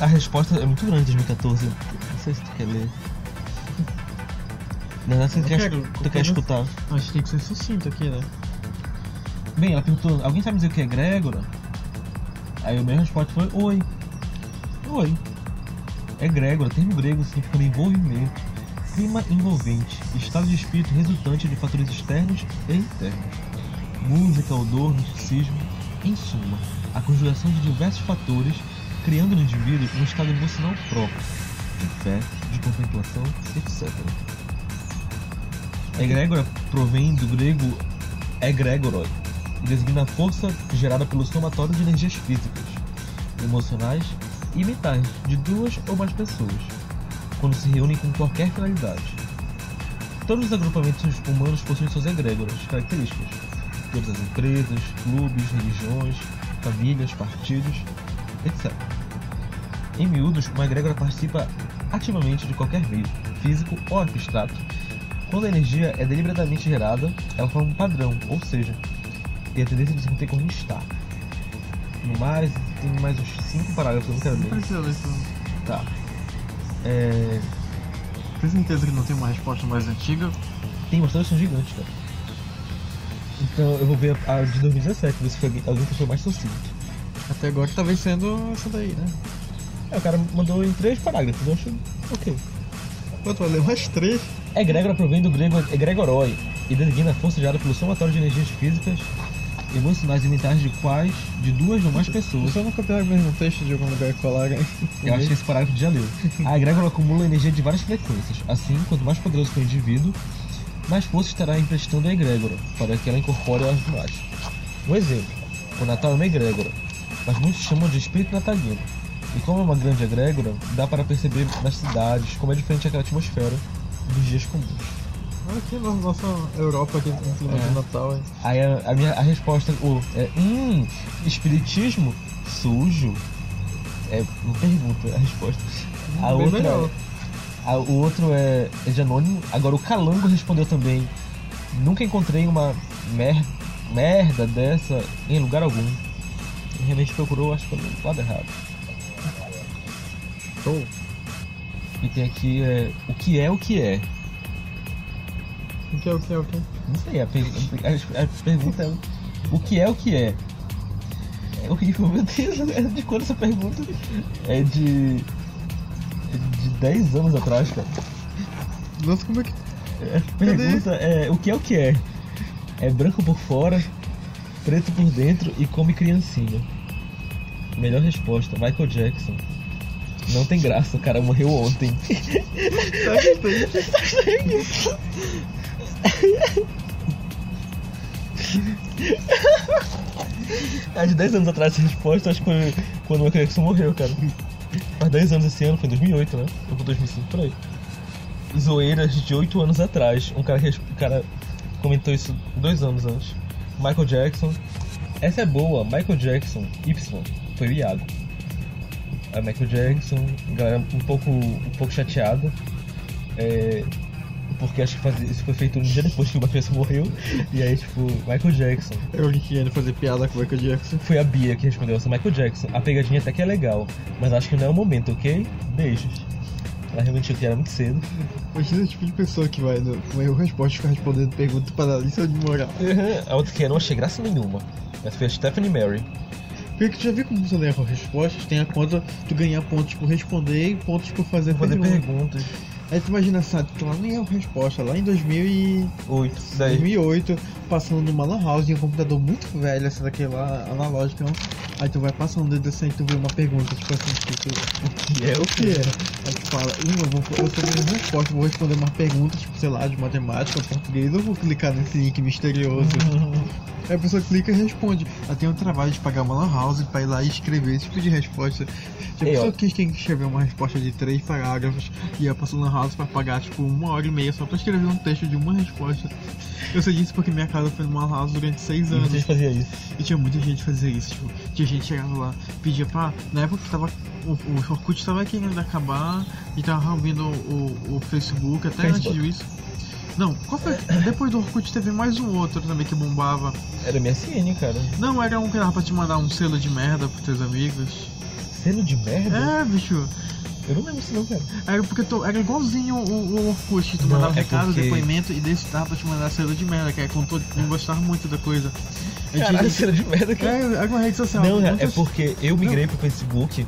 A 0.00 0.06
resposta 0.06 0.56
é 0.56 0.66
muito 0.66 0.84
grande, 0.84 1.04
2014. 1.04 1.66
Não 1.66 2.18
sei 2.22 2.34
se 2.34 2.40
tu 2.40 2.50
quer 2.56 2.66
ler. 2.66 2.88
Não, 5.06 5.18
não, 5.18 5.28
você 5.28 5.38
Eu 5.38 5.44
quer, 5.44 5.58
quero, 5.58 5.82
tu 5.82 6.04
eu 6.04 6.10
quer 6.10 6.22
escutar. 6.22 6.64
Mas 6.90 7.08
tem 7.10 7.22
que 7.22 7.28
ser 7.28 7.38
sucinto 7.40 7.88
aqui, 7.88 8.08
né? 8.08 8.20
Bem, 9.56 9.72
ela 9.72 9.82
perguntou, 9.82 10.20
alguém 10.24 10.42
sabe 10.42 10.56
dizer 10.56 10.68
o 10.68 10.70
que 10.70 10.80
é 10.80 10.84
egrégora? 10.84 11.40
Aí 12.64 12.76
a 12.76 12.82
minha 12.82 13.00
resposta 13.00 13.32
foi, 13.32 13.48
oi. 13.52 13.82
Oi. 14.88 15.14
Egrégora, 16.20 16.70
termo 16.70 16.94
grego 16.94 17.22
significa 17.24 17.62
envolvimento, 17.62 18.40
clima 18.94 19.22
envolvente, 19.30 20.00
estado 20.16 20.46
de 20.46 20.54
espírito 20.54 20.92
resultante 20.94 21.46
de 21.46 21.56
fatores 21.56 21.88
externos 21.88 22.44
e 22.68 22.74
internos. 22.74 23.24
Música, 24.08 24.54
odor, 24.54 24.94
misticismo, 24.94 25.56
em 26.04 26.16
suma, 26.16 26.58
a 26.94 27.00
conjugação 27.00 27.50
de 27.50 27.60
diversos 27.60 28.00
fatores, 28.00 28.54
criando 29.04 29.36
no 29.36 29.42
indivíduo 29.42 29.88
um 29.98 30.04
estado 30.04 30.30
emocional 30.30 30.74
próprio, 30.88 31.18
de 31.80 31.86
fé, 32.02 32.18
de 32.52 32.58
contemplação, 32.58 33.22
etc. 33.56 33.88
Egrégora 35.98 36.44
provém 36.70 37.14
do 37.14 37.26
grego 37.28 37.76
egregoroi, 38.40 39.06
designa 39.64 40.02
a 40.02 40.06
força 40.06 40.48
gerada 40.74 41.04
pelo 41.06 41.24
somatório 41.24 41.74
de 41.74 41.82
energias 41.82 42.14
físicas, 42.14 42.64
emocionais 43.42 44.04
e 44.54 44.64
mentais 44.64 45.06
de 45.26 45.36
duas 45.36 45.78
ou 45.88 45.96
mais 45.96 46.12
pessoas, 46.12 46.52
quando 47.40 47.54
se 47.54 47.68
reúnem 47.68 47.96
com 47.96 48.12
qualquer 48.12 48.50
finalidade. 48.50 49.14
Todos 50.26 50.46
os 50.46 50.52
agrupamentos 50.52 51.20
humanos 51.28 51.60
possuem 51.62 51.90
suas 51.90 52.06
egrégoras 52.06 52.56
características. 52.68 53.28
Todas 53.92 54.08
as 54.08 54.20
empresas, 54.20 54.80
clubes, 55.02 55.50
religiões, 55.50 56.16
famílias, 56.62 57.12
partidos, 57.12 57.76
etc. 58.46 58.72
Em 59.98 60.06
miúdos, 60.06 60.48
uma 60.48 60.64
egrégora 60.64 60.94
participa 60.94 61.46
ativamente 61.92 62.46
de 62.46 62.54
qualquer 62.54 62.86
meio, 62.88 63.06
físico 63.42 63.76
ou 63.90 64.00
abstrato. 64.00 64.54
Quando 65.30 65.44
a 65.44 65.48
energia 65.48 65.94
é 65.98 66.04
deliberadamente 66.04 66.68
gerada, 66.68 67.12
ela 67.36 67.48
forma 67.48 67.70
um 67.70 67.74
padrão, 67.74 68.16
ou 68.28 68.40
seja, 68.40 68.74
tem 69.54 69.62
a 69.64 69.66
tendência 69.66 69.94
de 69.94 70.10
manter 70.10 70.26
como 70.26 70.46
está. 70.50 70.80
No 72.04 72.18
mais, 72.18 72.50
tem 72.80 73.00
mais 73.00 73.18
uns 73.18 73.28
5 73.44 73.72
parágrafos, 73.74 74.08
eu 74.08 74.14
não 74.14 74.20
quero 74.20 74.36
Não 74.36 74.42
ler. 74.44 74.50
precisa 74.50 74.80
ler 74.80 74.94
tudo. 74.94 75.66
Tá. 75.66 75.84
É... 76.84 77.40
Tem 78.40 78.50
certeza 78.50 78.86
que 78.86 78.92
não 78.92 79.02
tem 79.04 79.16
uma 79.16 79.28
resposta 79.28 79.66
mais 79.66 79.88
antiga? 79.88 80.30
Tem 80.90 81.00
bastante 81.00 81.28
são 81.30 81.38
gigantes, 81.38 81.72
cara. 81.72 81.88
Então 83.40 83.72
eu 83.74 83.86
vou 83.86 83.96
ver 83.96 84.16
a 84.28 84.42
de 84.42 84.58
2017, 84.60 85.16
ver 85.20 85.30
se 85.30 85.38
foi 85.38 85.48
alguém, 85.48 85.62
alguém 85.66 85.84
que 85.86 85.94
foi 85.94 86.06
mais 86.06 86.20
sucinto. 86.20 86.74
Até 87.30 87.48
agora 87.48 87.70
tá 87.74 87.82
vencendo 87.82 88.50
essa 88.52 88.68
daí, 88.68 88.88
né? 88.88 89.06
É, 89.90 89.96
o 89.96 90.00
cara 90.00 90.20
mandou 90.34 90.62
em 90.62 90.72
três 90.72 90.98
parágrafos, 90.98 91.46
eu 91.46 91.52
acho 91.54 91.72
ok. 92.12 92.36
Pô, 93.22 93.32
tu 93.32 93.38
vai 93.44 93.48
ler 93.48 93.62
mais 93.62 93.88
três? 93.88 94.20
Egrégora 94.54 94.94
provém 94.94 95.22
do 95.22 95.30
grego 95.30 95.58
egregoroi 95.72 96.36
e 96.68 96.74
designa 96.76 97.10
a 97.12 97.14
força 97.14 97.40
gerada 97.40 97.58
pelo 97.58 97.74
somatório 97.74 98.12
de 98.12 98.18
energias 98.18 98.48
físicas, 98.48 99.00
emocionais 99.76 100.24
mentais 100.24 100.60
de 100.60 100.68
quais 100.80 101.12
de 101.42 101.52
duas 101.52 101.84
ou 101.84 101.92
mais 101.92 102.08
pessoas. 102.08 102.52
Você 102.52 102.60
nunca 102.60 102.82
pega 102.82 103.02
o 103.02 103.06
mesmo 103.06 103.32
texto 103.32 103.64
de 103.64 103.72
algum 103.72 103.88
lugar 103.88 104.10
e 104.10 104.12
colar 104.14 104.52
hein? 104.52 104.66
Eu 105.02 105.14
acho 105.14 105.26
que 105.26 105.32
esse 105.32 105.44
parágrafo 105.44 105.76
já 105.76 105.88
leu. 105.88 106.04
A 106.44 106.56
egrégora 106.56 106.88
acumula 106.88 107.24
energia 107.24 107.50
de 107.50 107.62
várias 107.62 107.82
frequências. 107.82 108.38
Assim, 108.48 108.78
quanto 108.88 109.04
mais 109.04 109.18
poderoso 109.18 109.50
for 109.50 109.60
o 109.60 109.62
indivíduo, 109.62 110.12
mais 110.88 111.04
força 111.04 111.30
estará 111.30 111.58
emprestando 111.58 112.08
a 112.08 112.12
egrégora, 112.12 112.54
para 112.78 112.96
que 112.96 113.08
ela 113.08 113.18
incorpore 113.18 113.64
as 113.64 113.84
demais. 113.84 114.12
Um 114.88 114.94
exemplo: 114.94 115.34
o 115.80 115.84
Natal 115.84 116.12
é 116.12 116.14
uma 116.14 116.26
egrégora, 116.26 116.70
mas 117.26 117.38
muitos 117.38 117.62
chamam 117.62 117.88
de 117.88 117.98
espírito 117.98 118.32
natalino. 118.32 118.78
E 119.36 119.40
como 119.40 119.60
é 119.60 119.62
uma 119.62 119.74
grande 119.74 120.04
egrégora, 120.04 120.54
dá 120.76 120.86
para 120.86 121.02
perceber 121.02 121.46
nas 121.62 121.74
cidades 121.76 122.36
como 122.36 122.52
é 122.52 122.54
diferente 122.54 122.86
aquela 122.86 123.02
atmosfera 123.02 123.56
dos 124.14 124.24
dias 124.26 124.44
comuns. 124.46 125.03
Aqui 125.46 125.76
na 125.76 125.90
nossa 125.92 126.26
Europa, 126.56 126.98
aqui 126.98 127.10
no 127.10 127.34
clima 127.36 127.54
É. 127.54 127.68
do 127.68 127.74
Natal, 127.74 128.14
hein? 128.16 128.22
Aí 128.42 128.60
a, 128.60 128.82
a 128.86 128.94
minha 128.94 129.12
a 129.12 129.20
resposta 129.20 129.72
o, 129.82 130.00
é: 130.16 130.28
hum, 130.36 130.86
espiritismo 131.26 132.14
sujo? 132.48 133.12
É 134.10 134.24
uma 134.44 134.54
pergunta, 134.54 135.14
a 135.14 135.18
resposta. 135.18 135.62
A 136.22 136.28
Bem 136.28 136.42
outra 136.44 136.58
melhor. 136.58 136.88
é, 137.66 137.70
a- 137.70 137.76
o 137.78 137.92
outro 138.00 138.32
é, 138.32 138.68
é 138.86 138.90
de 138.90 139.02
anônimo. 139.02 139.40
Agora 139.52 139.74
o 139.74 139.78
Calango 139.78 140.26
respondeu 140.28 140.64
também: 140.66 141.06
nunca 141.80 142.02
encontrei 142.02 142.46
uma 142.46 142.74
mer, 143.12 143.44
merda 143.92 144.46
dessa 144.46 145.04
em 145.28 145.38
lugar 145.40 145.62
algum. 145.62 145.78
Ele 145.78 146.84
realmente 146.86 147.12
procurou, 147.12 147.52
acho 147.52 147.66
que 147.68 147.76
pelo 147.76 147.82
lado 148.02 148.18
errado. 148.20 148.46
Show. 150.62 150.82
E 152.02 152.08
tem 152.08 152.24
aqui 152.24 152.62
é, 152.62 152.90
o 153.08 153.14
que 153.14 153.38
é 153.38 153.50
o 153.50 153.58
que 153.58 153.80
é. 153.80 154.00
O 155.94 156.00
que 156.00 156.08
é, 156.08 156.14
o 156.14 156.20
que 156.20 156.32
é, 156.32 156.38
o 156.38 156.44
que 156.44 156.56
é? 156.56 156.60
Não 156.88 156.94
sei, 156.96 157.20
a, 157.20 157.26
per- 157.26 158.22
a- 158.22 158.42
pergunta 158.44 158.82
é 158.82 158.92
o 159.52 159.58
que 159.58 159.80
é 159.80 159.88
o 159.88 159.94
que 159.94 160.14
é? 160.14 160.34
É 161.64 161.70
horrível, 161.70 162.08
meu 162.12 162.22
Deus, 162.22 162.60
é 162.70 162.82
de 162.82 163.02
quando 163.02 163.22
essa 163.22 163.34
pergunta? 163.34 163.82
É 164.48 164.62
de. 164.62 165.16
é 166.32 166.62
de 166.62 166.68
10 166.80 167.14
anos 167.16 167.34
atrás, 167.34 167.70
cara. 167.70 167.86
Nossa, 169.04 169.24
como 169.26 169.40
é 169.40 169.44
que... 169.44 169.50
A 170.16 170.20
pergunta 170.38 170.90
é 170.96 171.30
o 171.30 171.36
que 171.36 171.50
é 171.50 171.54
o 171.54 171.60
que 171.60 171.76
é? 171.76 171.94
É 172.80 172.90
branco 172.90 173.22
por 173.22 173.38
fora, 173.38 173.82
preto 174.64 174.90
por 174.92 175.04
dentro 175.10 175.52
e 175.58 175.66
come 175.66 175.94
criancinha. 175.94 176.60
Melhor 177.78 178.02
resposta, 178.02 178.56
Michael 178.58 178.86
Jackson. 178.88 179.34
Não 180.30 180.44
tem 180.44 180.58
graça, 180.60 180.96
o 180.96 181.00
cara 181.00 181.20
morreu 181.22 181.48
ontem. 181.50 181.90
Tá 183.04 183.16
que 183.20 183.36
tem? 183.40 184.64
De 191.06 191.14
10 191.14 191.34
anos 191.34 191.48
atrás 191.48 191.72
essa 191.72 191.82
resposta, 191.82 192.30
acho 192.30 192.42
que 192.42 192.44
foi 192.44 192.74
quando 193.06 193.20
o 193.20 193.24
Michael 193.24 193.44
Jackson 193.44 193.62
morreu, 193.62 193.94
cara. 193.94 194.10
Faz 194.98 195.10
10 195.10 195.32
anos 195.32 195.46
esse 195.46 195.64
ano, 195.64 195.76
foi 195.76 195.86
em 195.86 195.90
2008, 195.90 196.36
né? 196.36 196.46
Ou 196.70 196.76
foi 196.76 196.86
2005, 196.86 197.26
por 197.28 197.40
aí. 197.40 197.52
Zoeiras 198.58 199.14
de 199.14 199.34
8 199.34 199.60
anos 199.60 199.80
atrás. 199.80 200.32
Um 200.36 200.42
cara, 200.42 200.60
um 200.60 200.94
cara 200.94 201.24
comentou 201.82 202.14
isso 202.14 202.34
dois 202.56 202.82
anos 202.82 203.04
antes. 203.04 203.34
Michael 203.78 204.06
Jackson. 204.06 204.52
Essa 205.20 205.42
é 205.42 205.46
boa, 205.46 205.84
Michael 205.84 206.16
Jackson, 206.16 206.66
Y. 206.86 207.22
Foi 207.56 207.68
o 207.68 207.72
Iago. 207.72 208.04
A 209.32 209.40
Michael 209.40 209.68
Jackson, 209.68 210.24
galera 210.50 210.78
um 210.78 210.98
pouco, 211.00 211.30
um 211.30 211.70
pouco 211.76 211.92
chateada. 211.92 212.52
É, 213.36 213.84
porque 214.58 214.82
acho 214.82 214.98
que 214.98 215.08
isso 215.24 215.44
foi 215.44 215.54
feito 215.54 215.78
um 215.78 215.82
dia 215.82 216.02
depois 216.02 216.30
que 216.30 216.38
o 216.38 216.40
Michael 216.40 216.62
Jackson 216.62 216.74
morreu. 216.74 217.12
E 217.52 217.62
aí, 217.62 217.76
tipo, 217.76 218.02
Michael 218.02 218.52
Jackson. 218.54 218.94
Eu 219.12 219.30
que 219.30 219.40
querendo 219.40 219.70
fazer 219.70 219.92
piada 219.94 220.28
com 220.28 220.38
o 220.38 220.42
Michael 220.42 220.60
Jackson. 220.60 220.98
Foi 220.98 221.18
a 221.18 221.24
Bia 221.24 221.56
que 221.56 221.66
respondeu, 221.66 221.96
eu 221.96 222.00
sou 222.00 222.10
Michael 222.10 222.34
Jackson. 222.34 222.68
A 222.72 222.80
pegadinha 222.80 223.20
até 223.20 223.32
que 223.32 223.42
é 223.42 223.44
legal, 223.44 223.86
mas 224.20 224.32
acho 224.32 224.48
que 224.48 224.56
não 224.56 224.66
é 224.66 224.68
o 224.68 224.74
momento, 224.74 225.12
ok? 225.12 225.46
Beijos. 225.76 226.24
Ela 226.92 227.02
realmente 227.02 227.24
achou 227.24 227.36
que 227.36 227.46
era 227.46 227.56
muito 227.56 227.70
cedo. 227.70 228.00
Imagina 228.54 228.84
o 228.84 228.86
tipo 228.86 229.04
de 229.04 229.12
pessoa 229.12 229.48
que 229.48 229.60
vai 229.60 229.78
no, 229.80 229.96
no 230.14 230.22
erro 230.22 230.34
resposta 230.34 230.74
e 230.74 230.76
fica 230.76 230.88
respondendo 230.88 231.34
pergunta 231.34 231.72
para 231.76 231.98
lista 231.98 232.26
de 232.26 232.34
moral. 232.46 232.68
A 233.26 233.34
outra 233.34 233.52
que 233.52 233.64
eu 233.64 233.68
não 233.68 233.76
achei 233.76 233.96
graça 233.96 234.22
nenhuma. 234.22 234.60
Mas 235.02 235.16
foi 235.16 235.26
a 235.26 235.30
Stephanie 235.30 235.68
Mary. 235.68 236.00
Porque 236.78 236.96
tu 236.96 237.02
já 237.02 237.10
viu 237.12 237.24
como 237.24 237.40
funciona 237.40 237.66
erro 237.66 237.82
respostas? 237.84 238.44
Tem 238.46 238.60
a 238.60 238.64
conta 238.64 239.02
tu 239.28 239.34
ganhar 239.34 239.60
pontos 239.62 239.94
por 239.94 240.08
responder 240.08 240.68
e 240.70 240.76
pontos 240.76 241.10
por 241.10 241.24
fazer, 241.26 241.54
Fazer 241.54 241.78
pergunta. 241.78 242.06
perguntas. 242.06 242.44
Aí 242.90 243.00
tu 243.00 243.08
imagina, 243.08 243.42
sabe, 243.42 243.68
tu 243.78 243.84
lá 243.84 243.94
no 243.94 244.06
erro 244.06 244.24
resposta, 244.24 244.82
lá 244.82 244.96
em 244.96 245.02
2000 245.02 245.46
e... 245.46 245.88
Oito. 246.08 246.40
Daí. 246.56 246.76
2008, 246.76 247.36
passando 247.68 248.02
numa 248.02 248.24
lan 248.24 248.42
house 248.42 248.68
em 248.68 248.74
um 248.74 248.78
computador 248.78 249.20
muito 249.20 249.46
velho, 249.58 249.86
essa 249.86 250.02
daquela 250.02 250.68
analógica. 250.70 251.24
Aí 251.80 251.88
tu 251.88 251.98
vai 252.00 252.12
passando 252.12 252.46
o 252.46 252.50
dedo 252.50 252.68
assim 252.68 252.86
e 252.86 252.92
tu 252.92 253.04
vê 253.04 253.16
uma 253.16 253.28
pergunta, 253.28 253.74
tipo 253.74 253.94
assim, 253.94 254.14
tipo, 254.14 254.86
O 254.86 255.14
que 255.14 255.24
é 255.24 255.32
o 255.36 255.42
que 255.42 255.70
é? 255.72 255.82
Aí 256.26 256.34
tu 256.34 256.50
fala, 256.50 256.72
hum, 256.72 257.00
eu, 257.00 257.10
vou, 257.10 257.22
eu 257.38 257.50
tô 257.50 257.60
vendo 257.60 257.92
resposta, 257.92 258.32
vou 258.32 258.44
responder 258.44 258.74
uma 258.74 258.90
pergunta, 258.92 259.36
tipo, 259.36 259.58
sei 259.58 259.68
lá, 259.68 259.86
de 259.86 259.96
matemática, 259.96 260.62
português, 260.62 261.12
eu 261.12 261.20
vou 261.20 261.34
clicar 261.34 261.72
nesse 261.72 261.98
link 261.98 262.20
misterioso. 262.22 262.88
Aí 263.88 263.96
a 263.96 263.98
pessoa 263.98 264.22
clica 264.22 264.50
e 264.50 264.54
responde. 264.54 265.06
Ela 265.26 265.36
tem 265.36 265.48
o 265.48 265.52
trabalho 265.52 265.90
de 265.90 265.98
pagar 266.00 266.22
uma 266.22 266.34
lan 266.34 266.50
house 266.50 266.82
pra 266.84 267.02
ir 267.02 267.06
lá 267.06 267.22
e 267.22 267.28
escrever 267.28 267.74
esse 267.74 267.84
tipo 267.86 268.00
de 268.00 268.08
resposta. 268.08 268.64
Tipo, 268.64 269.24
a 269.24 269.26
pessoa 269.26 269.52
quis 269.52 269.72
quem 269.72 269.88
escrever 269.90 270.24
uma 270.24 270.42
resposta 270.42 270.80
de 270.80 270.90
três 270.92 271.20
parágrafos 271.22 271.90
e 272.18 272.24
ia 272.24 272.34
pra 272.34 272.46
sua 272.46 272.60
lan 272.60 272.72
house 272.72 272.94
pra 272.94 273.04
pagar, 273.06 273.40
tipo, 273.40 273.62
uma 273.62 273.90
hora 273.90 274.06
e 274.06 274.10
meia 274.10 274.32
só 274.32 274.46
pra 274.46 274.56
escrever 274.56 274.86
um 274.86 274.96
texto 274.96 275.26
de 275.26 275.36
uma 275.36 275.52
resposta. 275.52 276.08
Eu 276.74 276.82
sei 276.82 276.94
disso 276.94 277.12
porque 277.14 277.30
minha 277.30 277.46
casa 277.54 277.70
foi 277.70 277.86
lan 277.86 278.08
house 278.08 278.32
durante 278.32 278.60
seis 278.60 278.90
anos. 278.90 279.08
vocês 279.08 279.22
faziam 279.22 279.52
isso. 279.52 279.70
E 279.96 280.02
tinha 280.02 280.18
muita 280.18 280.40
gente 280.40 280.64
fazia 280.64 280.90
isso, 280.90 281.10
tipo, 281.10 281.30
tinha 281.54 281.68
gente 281.68 281.86
chegava 281.86 282.18
lá, 282.18 282.34
pedia 282.62 282.84
pra. 282.84 283.12
Na 283.32 283.42
época 283.42 283.62
que 283.62 283.70
tava. 283.70 283.88
O, 284.26 284.32
o 284.32 284.56
Orkut 284.70 285.04
tava 285.04 285.24
querendo 285.24 285.58
acabar 285.58 286.24
e 286.56 286.62
tava 286.62 286.96
vindo 286.96 287.24
o, 287.24 287.96
o 287.96 288.00
Facebook 288.00 288.66
até 288.66 288.82
Facebook. 288.82 289.18
antes 289.18 289.38
disso. 289.38 289.44
Não, 290.16 290.34
qual 290.46 290.60
foi? 290.60 290.74
Depois 291.04 291.30
do 291.30 291.38
Orkut 291.38 291.72
teve 291.72 291.90
mais 291.90 292.18
um 292.18 292.36
outro 292.38 292.60
também 292.62 292.86
que 292.86 292.94
bombava. 292.94 293.52
Era 293.84 294.00
MSN, 294.00 294.54
cara. 294.58 294.80
Não, 294.98 295.22
era 295.22 295.38
um 295.38 295.50
que 295.50 295.58
dava 295.58 295.72
pra 295.72 295.82
te 295.82 295.92
mandar 295.92 296.18
um 296.18 296.28
selo 296.28 296.58
de 296.58 296.70
merda 296.70 297.06
pros 297.08 297.22
teus 297.22 297.42
amigos. 297.42 298.08
Selo 298.62 298.82
de 298.82 298.96
merda? 298.96 299.36
É, 299.36 299.64
bicho. 299.64 300.08
Eu 300.68 300.74
não 300.76 300.82
lembro 300.82 301.00
disso 301.00 301.12
não, 301.14 301.24
cara. 301.26 301.40
Era 301.66 301.82
porque 301.82 302.02
tu, 302.02 302.24
era 302.24 302.38
igualzinho 302.38 302.96
o, 302.96 303.10
o 303.10 303.48
Orkut, 303.50 303.98
tu 303.98 304.02
Não, 304.06 304.16
mandava 304.16 304.32
é 304.38 304.42
recado, 304.42 304.66
porque- 304.66 304.82
depoimento 304.82 305.32
e 305.32 305.40
desse 305.40 305.66
pra 305.66 305.84
te 305.84 306.06
mandar 306.06 306.30
selo 306.30 306.54
de 306.54 306.64
merda, 306.64 306.92
que 306.92 307.00
é 307.02 307.08
quando 307.08 307.26
tu 307.28 307.42
não 307.56 307.68
gostava 307.68 308.00
muito 308.00 308.26
da 308.28 308.38
coisa. 308.38 308.72
A 309.32 309.36
gente- 309.36 309.46
Caralho, 309.46 309.70
selo 309.70 309.92
de 309.92 310.04
merda, 310.04 310.34
cara. 310.34 310.52
É, 310.52 310.74
era 310.76 310.86
uma 310.86 311.00
rede 311.00 311.16
social. 311.16 311.42
Não, 311.44 311.56
cara, 311.56 311.66
é 311.68 311.70
muitas- 311.72 311.94
porque 311.94 312.36
eu 312.42 312.56
migrei 312.56 312.86
pro 312.86 312.96
Facebook. 312.96 313.66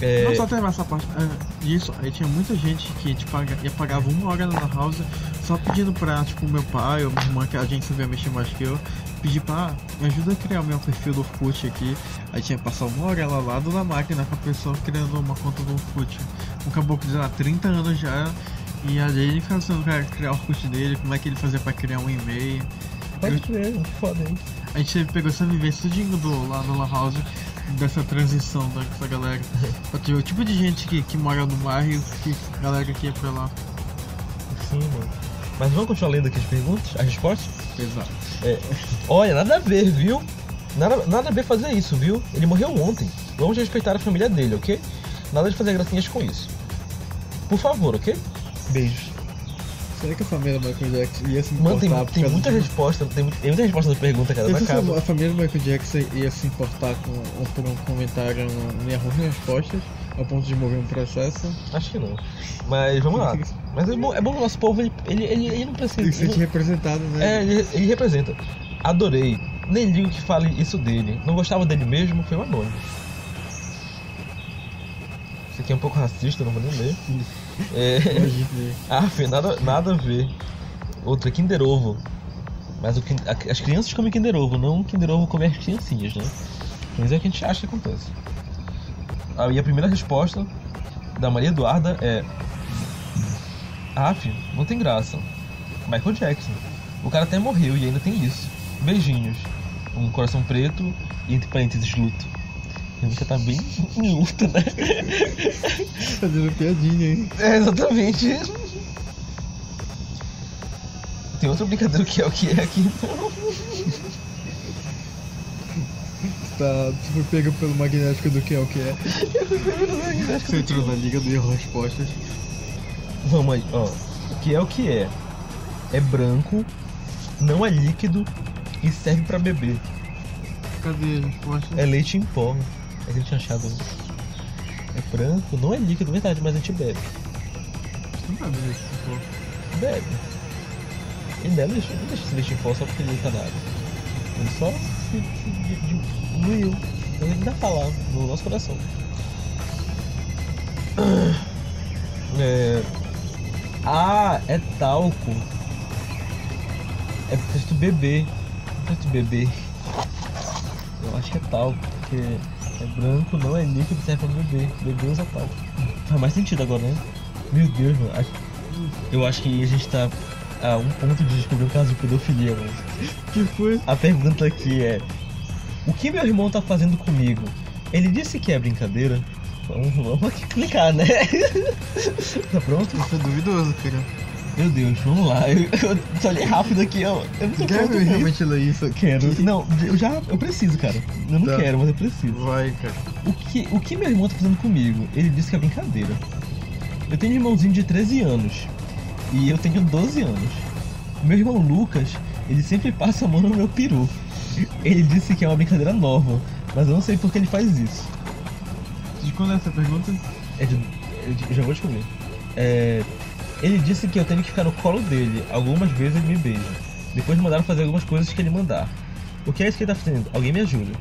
É, 0.00 0.24
Não 0.24 0.34
só 0.34 0.46
teve 0.46 0.66
essa 0.66 0.84
parte 0.84 1.06
é, 1.16 1.64
disso, 1.64 1.92
aí 2.02 2.10
tinha 2.10 2.28
muita 2.28 2.54
gente 2.54 2.92
que 2.94 3.14
paga, 3.26 3.56
ia 3.62 3.70
pagava 3.70 4.08
uma 4.10 4.30
hora 4.30 4.46
na 4.46 4.66
house 4.74 5.00
só 5.42 5.56
pedindo 5.56 5.92
pra, 5.92 6.24
tipo, 6.24 6.46
meu 6.48 6.62
pai 6.64 7.04
ou 7.04 7.10
minha 7.10 7.24
irmã, 7.24 7.46
que 7.46 7.56
a 7.56 7.64
gente 7.64 7.86
sabia 7.86 8.06
mexer 8.06 8.30
mais 8.30 8.48
que 8.48 8.64
eu, 8.64 8.78
pedir 9.22 9.40
pra, 9.40 9.74
me 10.00 10.08
ajuda 10.08 10.32
a 10.32 10.36
criar 10.36 10.60
o 10.60 10.64
meu 10.64 10.78
perfil 10.78 11.14
do 11.14 11.20
Orkut 11.20 11.66
aqui. 11.66 11.96
Aí 12.32 12.42
tinha 12.42 12.58
que 12.58 12.64
passar 12.64 12.86
uma 12.86 13.06
hora 13.06 13.26
lá 13.26 13.38
lado 13.38 13.70
da 13.70 13.84
máquina 13.84 14.24
com 14.24 14.34
a 14.34 14.38
pessoa 14.38 14.76
criando 14.84 15.18
uma 15.18 15.34
conta 15.36 15.62
do 15.62 15.72
Orkut. 15.72 16.18
Um 16.66 16.70
caboclo 16.70 17.08
de 17.08 17.16
lá, 17.16 17.28
30 17.28 17.68
anos 17.68 17.98
já, 17.98 18.30
e 18.88 18.98
aí 18.98 19.18
ele 19.18 19.40
pensando 19.40 19.84
cara, 19.84 20.04
criar 20.04 20.32
o 20.32 20.34
Orkut 20.34 20.68
dele, 20.68 20.96
como 20.96 21.14
é 21.14 21.18
que 21.18 21.28
ele 21.28 21.36
fazia 21.36 21.58
pra 21.60 21.72
criar 21.72 22.00
um 22.00 22.10
e-mail. 22.10 22.62
Pode 23.20 23.40
crer, 23.40 23.72
que 23.72 23.90
foda 23.92 24.22
hein? 24.28 24.36
A 24.74 24.78
gente 24.78 25.06
pegou 25.10 25.30
essa 25.30 25.46
vivência 25.46 25.88
tudinho 25.88 26.16
do, 26.18 26.48
lá 26.48 26.62
no 26.64 26.76
La 26.76 26.86
House, 26.86 27.14
dessa 27.72 28.02
transição 28.04 28.68
dessa 28.70 29.06
galera. 29.08 29.40
Pra 29.90 30.00
ter 30.00 30.14
o 30.14 30.22
tipo 30.22 30.44
de 30.44 30.54
gente 30.54 30.86
que, 30.86 31.02
que 31.02 31.16
mora 31.16 31.44
no 31.46 31.56
bairro 31.56 31.92
e 31.92 32.00
que 32.22 32.34
a 32.54 32.62
galera 32.62 32.92
que 32.92 33.06
ia 33.06 33.12
pra 33.12 33.30
lá. 33.30 33.50
Sim, 34.70 34.78
mano. 34.78 35.10
Mas 35.58 35.70
vamos 35.72 35.86
continuar 35.86 36.10
lendo 36.10 36.28
aqui 36.28 36.38
as 36.38 36.44
perguntas, 36.44 36.94
as 36.96 37.06
respostas? 37.06 37.48
Exato. 37.78 38.10
É, 38.42 38.58
olha, 39.08 39.34
nada 39.34 39.56
a 39.56 39.58
ver, 39.58 39.90
viu? 39.90 40.22
Nada, 40.76 41.06
nada 41.06 41.28
a 41.30 41.32
ver 41.32 41.44
fazer 41.44 41.72
isso, 41.72 41.96
viu? 41.96 42.22
Ele 42.34 42.44
morreu 42.44 42.70
ontem. 42.82 43.10
Vamos 43.38 43.56
respeitar 43.56 43.96
a 43.96 43.98
família 43.98 44.28
dele, 44.28 44.54
ok? 44.54 44.78
Nada 45.32 45.50
de 45.50 45.56
fazer 45.56 45.72
gracinhas 45.72 46.06
com 46.08 46.22
isso. 46.22 46.48
Por 47.48 47.58
favor, 47.58 47.94
ok? 47.94 48.14
Beijos. 48.70 49.15
Será 50.00 50.14
que 50.14 50.22
a 50.22 50.26
família 50.26 50.58
do 50.60 50.68
Michael 50.68 50.90
Jackson 50.92 51.26
ia 51.28 51.42
se 51.42 51.54
Mano, 51.54 51.80
tem, 51.80 51.88
importar 51.88 52.04
por 52.04 52.12
tem 52.12 52.22
causa 52.22 52.32
muita 52.34 52.50
de- 52.50 52.58
resposta, 52.58 53.06
tem, 53.06 53.24
tem 53.30 53.50
muita 53.50 53.62
resposta 53.62 53.94
da 53.94 53.98
pergunta, 54.00 54.34
cara, 54.34 54.48
Eu 54.50 54.58
se 54.58 54.64
acaba. 54.64 54.98
a 54.98 55.00
família 55.00 55.30
do 55.30 55.34
Michael 55.42 55.64
Jackson 55.64 55.98
ia 56.14 56.30
se 56.30 56.46
importar 56.48 56.94
com, 56.96 57.12
por 57.54 57.66
um 57.66 57.74
comentário 57.76 58.46
no 58.46 58.90
Erro 58.92 59.08
Respostas, 59.10 59.80
ao 60.18 60.24
ponto 60.26 60.46
de 60.46 60.54
mover 60.54 60.78
um 60.78 60.86
processo. 60.86 61.50
Acho 61.72 61.90
que 61.92 61.98
não. 61.98 62.14
Mas 62.68 63.02
vamos 63.02 63.20
lá. 63.20 63.38
Mas 63.74 63.88
é 63.88 63.96
bom, 63.96 64.14
é 64.14 64.20
bom 64.20 64.32
que 64.32 64.38
o 64.38 64.40
nosso 64.42 64.58
povo, 64.58 64.80
ele, 64.82 64.92
ele, 65.06 65.24
ele, 65.24 65.46
ele 65.48 65.64
não 65.64 65.72
precisa. 65.72 66.02
Tem 66.02 66.10
que 66.10 66.16
sentir 66.16 66.38
representado, 66.40 67.00
né? 67.04 67.38
é, 67.38 67.42
ele, 67.42 67.66
ele 67.72 67.86
representa. 67.86 68.34
Adorei. 68.84 69.38
Nem 69.68 69.90
ligo 69.90 70.10
que 70.10 70.20
fale 70.20 70.48
isso 70.60 70.76
dele. 70.78 71.18
Não 71.26 71.34
gostava 71.34 71.64
dele 71.66 71.84
mesmo, 71.84 72.22
foi 72.22 72.36
um 72.36 72.42
anônimo. 72.42 72.72
Isso 75.52 75.60
aqui 75.62 75.72
é 75.72 75.76
um 75.76 75.78
pouco 75.78 75.98
racista, 75.98 76.44
não 76.44 76.52
vou 76.52 76.62
nem 76.62 76.70
ler. 76.78 76.94
É, 77.74 77.98
ah, 78.90 79.08
nada, 79.28 79.56
nada 79.60 79.92
a 79.92 79.96
ver. 79.96 80.28
Outra, 81.04 81.30
Kinder 81.30 81.62
Ovo. 81.62 81.96
Mas 82.82 82.98
o, 82.98 83.02
as 83.50 83.60
crianças 83.60 83.92
comem 83.92 84.12
Kinder 84.12 84.36
Ovo, 84.36 84.58
não 84.58 84.82
Kinder 84.82 85.10
Ovo 85.10 85.26
come 85.26 85.46
as 85.46 85.56
criancinhas, 85.56 86.14
né? 86.14 86.24
Mas 86.98 87.12
é 87.12 87.16
o 87.16 87.20
que 87.20 87.28
a 87.28 87.30
gente 87.30 87.44
acha 87.44 87.60
que 87.60 87.66
acontece. 87.66 88.06
Ah, 89.36 89.48
e 89.48 89.58
a 89.58 89.62
primeira 89.62 89.88
resposta 89.88 90.46
da 91.18 91.30
Maria 91.30 91.48
Eduarda 91.48 91.96
é... 92.00 92.24
Aff, 93.94 94.30
não 94.54 94.64
tem 94.64 94.78
graça. 94.78 95.18
Michael 95.88 96.12
Jackson. 96.14 96.52
O 97.04 97.10
cara 97.10 97.24
até 97.24 97.38
morreu 97.38 97.76
e 97.76 97.86
ainda 97.86 98.00
tem 98.00 98.24
isso. 98.24 98.48
Beijinhos. 98.82 99.38
Um 99.96 100.10
coração 100.10 100.42
preto 100.42 100.92
e 101.28 101.34
entre 101.34 101.48
parênteses 101.48 101.94
luto. 101.94 102.35
Já 103.02 103.24
tá 103.26 103.38
bem 103.38 103.60
em 103.96 104.14
luta, 104.14 104.48
né? 104.48 104.62
Fazendo 106.18 106.56
piadinha, 106.56 107.12
hein? 107.12 107.28
É, 107.38 107.56
exatamente. 107.56 108.40
Tem 111.40 111.50
outra 111.50 111.66
brincadeira 111.66 112.04
que 112.04 112.22
é 112.22 112.26
o 112.26 112.30
que 112.30 112.48
é 112.48 112.62
aqui, 112.62 112.80
então. 112.80 113.32
Tá, 116.58 116.90
tu 116.90 117.12
foi 117.12 117.22
pego 117.24 117.52
pelo 117.58 117.74
magnético 117.74 118.30
do 118.30 118.40
que 118.40 118.54
é 118.54 118.58
o 118.58 118.66
que 118.66 118.80
é. 118.80 118.96
Você 120.40 120.56
entrou 120.56 120.86
na 120.86 120.94
liga 120.94 121.20
do 121.20 121.30
Erro 121.30 121.50
Respostas. 121.50 122.08
Vamos 123.26 123.56
aí, 123.56 123.64
ó. 123.74 123.84
O 123.84 124.40
que 124.40 124.54
é 124.54 124.60
o 124.60 124.66
que 124.66 124.88
é? 124.88 125.06
É 125.92 126.00
branco, 126.00 126.64
não 127.40 127.64
é 127.64 127.68
líquido 127.68 128.24
e 128.82 128.90
serve 128.90 129.20
pra 129.22 129.38
beber. 129.38 129.76
Cadê 130.82 131.18
a 131.22 131.26
resposta? 131.26 131.80
É 131.80 131.84
leite 131.84 132.16
em 132.16 132.22
pó. 132.22 132.56
É 133.08 133.12
que 133.12 133.18
ele 133.18 133.24
tinha 133.24 133.38
achado. 133.38 133.70
É 134.96 135.16
branco, 135.16 135.56
não 135.58 135.74
é 135.74 135.76
líquido, 135.78 136.10
verdade, 136.12 136.40
mas 136.42 136.54
a 136.54 136.58
gente 136.58 136.72
bebe. 136.72 136.98
Não 138.28 138.36
sabe 138.38 138.56
disso, 138.62 138.80
pô. 139.04 139.78
Bebe. 139.78 140.06
Ele 141.44 141.54
não 141.54 141.68
deixa, 141.68 141.94
não 141.94 142.06
deixa 142.06 142.24
esse 142.24 142.34
leite 142.34 142.54
em 142.54 142.56
pó 142.58 142.74
só 142.74 142.84
porque 142.86 143.02
ele 143.02 143.18
tá 143.22 143.30
na 143.30 143.38
água. 143.38 143.52
Ele 144.40 144.50
só 144.58 144.70
se, 144.72 145.20
se 145.20 145.50
di- 145.50 146.00
diluiu. 146.40 146.68
Então 147.14 147.28
ele 147.28 147.32
ainda 147.34 147.52
tá 147.52 147.68
lá, 147.68 147.90
no 148.12 148.26
nosso 148.26 148.42
coração. 148.44 148.76
É... 152.38 152.82
Ah, 153.84 154.40
é 154.48 154.58
talco. 154.78 155.30
É 157.30 157.36
tu 157.66 157.74
beber. 157.74 158.26
Pra 158.84 158.94
tu 158.96 159.08
beber. 159.08 159.48
Eu 161.02 161.16
acho 161.16 161.30
que 161.30 161.38
é 161.38 161.40
talco, 161.50 161.78
porque 162.00 162.36
é 162.84 163.00
branco, 163.00 163.36
não 163.38 163.56
é 163.56 163.64
líquido, 163.64 164.00
serve 164.04 164.26
pra 164.26 164.42
beber. 164.42 164.68
Beber 164.82 165.10
usa 165.10 165.26
talco. 165.32 165.54
Faz 166.06 166.20
mais 166.20 166.32
sentido 166.32 166.62
agora, 166.62 166.82
né? 166.82 166.96
Meu 167.52 167.68
Deus, 167.68 167.98
mano. 167.98 168.26
Eu 169.10 169.26
acho 169.26 169.42
que 169.42 169.62
a 169.62 169.66
gente 169.66 169.88
tá 169.88 170.08
a 170.62 170.76
um 170.76 170.88
ponto 170.90 171.22
de 171.22 171.36
descobrir 171.36 171.64
um 171.64 171.68
caso 171.68 171.90
de 171.90 171.94
pedofilia, 171.96 172.54
mano. 172.54 172.72
Que 173.32 173.44
foi? 173.44 173.80
A 173.86 173.96
pergunta 173.96 174.46
aqui 174.46 174.82
é: 174.82 175.00
O 175.86 175.92
que 175.92 176.10
meu 176.10 176.24
irmão 176.24 176.50
tá 176.50 176.60
fazendo 176.60 176.96
comigo? 176.96 177.42
Ele 177.92 178.08
disse 178.08 178.38
que 178.38 178.52
é 178.52 178.58
brincadeira. 178.58 179.20
Vamos, 179.68 179.94
vamos 179.94 180.22
aqui 180.28 180.46
clicar, 180.46 180.92
né? 180.92 181.06
tá 182.52 182.60
pronto? 182.60 182.96
Isso 182.96 183.14
é 183.14 183.18
duvidoso, 183.18 183.74
cara. 183.82 184.25
Meu 184.56 184.70
Deus, 184.70 184.98
vamos 185.00 185.26
lá. 185.26 185.48
Eu, 185.50 185.62
eu 185.64 185.98
só 186.20 186.28
olhei 186.28 186.44
rápido 186.44 186.80
aqui, 186.80 187.04
ó. 187.04 187.22
Eu 187.40 187.48
não 187.48 187.54
tô 187.56 187.66
Quer 187.66 187.86
pronto 187.88 187.98
realmente 188.02 188.44
ler 188.44 188.60
isso? 188.62 188.88
Quero. 188.90 189.42
Não, 189.42 189.66
eu 189.84 189.96
já. 189.96 190.20
Eu 190.28 190.38
preciso, 190.38 190.78
cara. 190.78 190.94
Eu 191.30 191.38
não 191.40 191.46
Tá. 191.46 191.56
quero, 191.56 191.78
mas 191.78 191.88
eu 191.88 191.94
preciso. 191.94 192.32
Vai, 192.34 192.70
cara. 192.82 192.94
O 193.26 193.32
que, 193.34 193.68
o 193.70 193.78
que 193.80 193.96
meu 193.96 194.08
irmão 194.08 194.28
tá 194.28 194.34
fazendo 194.36 194.56
comigo? 194.58 195.06
Ele 195.14 195.28
disse 195.28 195.50
que 195.50 195.56
é 195.56 195.58
brincadeira. 195.58 196.08
Eu 197.10 197.18
tenho 197.18 197.34
um 197.34 197.36
irmãozinho 197.36 197.72
de 197.72 197.82
13 197.82 198.22
anos. 198.22 198.66
E 199.32 199.50
eu 199.50 199.58
tenho 199.58 199.80
12 199.82 200.22
anos. 200.22 200.50
Meu 201.22 201.36
irmão 201.36 201.58
Lucas, 201.58 202.10
ele 202.48 202.62
sempre 202.62 202.92
passa 202.92 203.24
a 203.26 203.28
mão 203.28 203.40
no 203.42 203.50
meu 203.54 203.68
peru. 203.68 204.08
Ele 204.82 205.02
disse 205.02 205.34
que 205.34 205.44
é 205.44 205.48
uma 205.48 205.56
brincadeira 205.56 205.92
nova, 205.92 206.40
mas 206.74 206.88
eu 206.88 206.94
não 206.94 207.02
sei 207.02 207.18
por 207.18 207.30
que 207.30 207.38
ele 207.38 207.46
faz 207.46 207.78
isso. 207.78 208.08
De 209.22 209.32
quando 209.32 209.52
é 209.52 209.56
essa 209.56 209.70
pergunta? 209.70 210.14
É 210.58 210.64
de- 210.64 210.78
eu 211.50 211.54
já 211.54 211.62
vou 211.62 211.72
descobrir. 211.74 212.02
É, 212.56 213.02
ele 213.62 213.78
disse 213.78 214.06
que 214.08 214.18
eu 214.18 214.24
tenho 214.24 214.42
que 214.42 214.50
ficar 214.50 214.64
no 214.64 214.72
colo 214.72 215.00
dele. 215.02 215.44
Algumas 215.50 215.90
vezes 215.92 216.16
ele 216.16 216.26
me 216.28 216.36
beija. 216.36 216.60
Depois 217.14 217.38
mandaram 217.38 217.64
fazer 217.64 217.82
algumas 217.82 218.04
coisas 218.04 218.32
que 218.32 218.40
ele 218.42 218.50
mandar. 218.50 218.88
O 219.46 219.52
que 219.52 219.62
é 219.64 219.68
isso 219.68 219.78
que 219.78 219.84
ele 219.84 219.92
tá 219.92 219.98
fazendo? 219.98 220.28
Alguém 220.34 220.52
me 220.52 220.60
ajuda. 220.60 220.92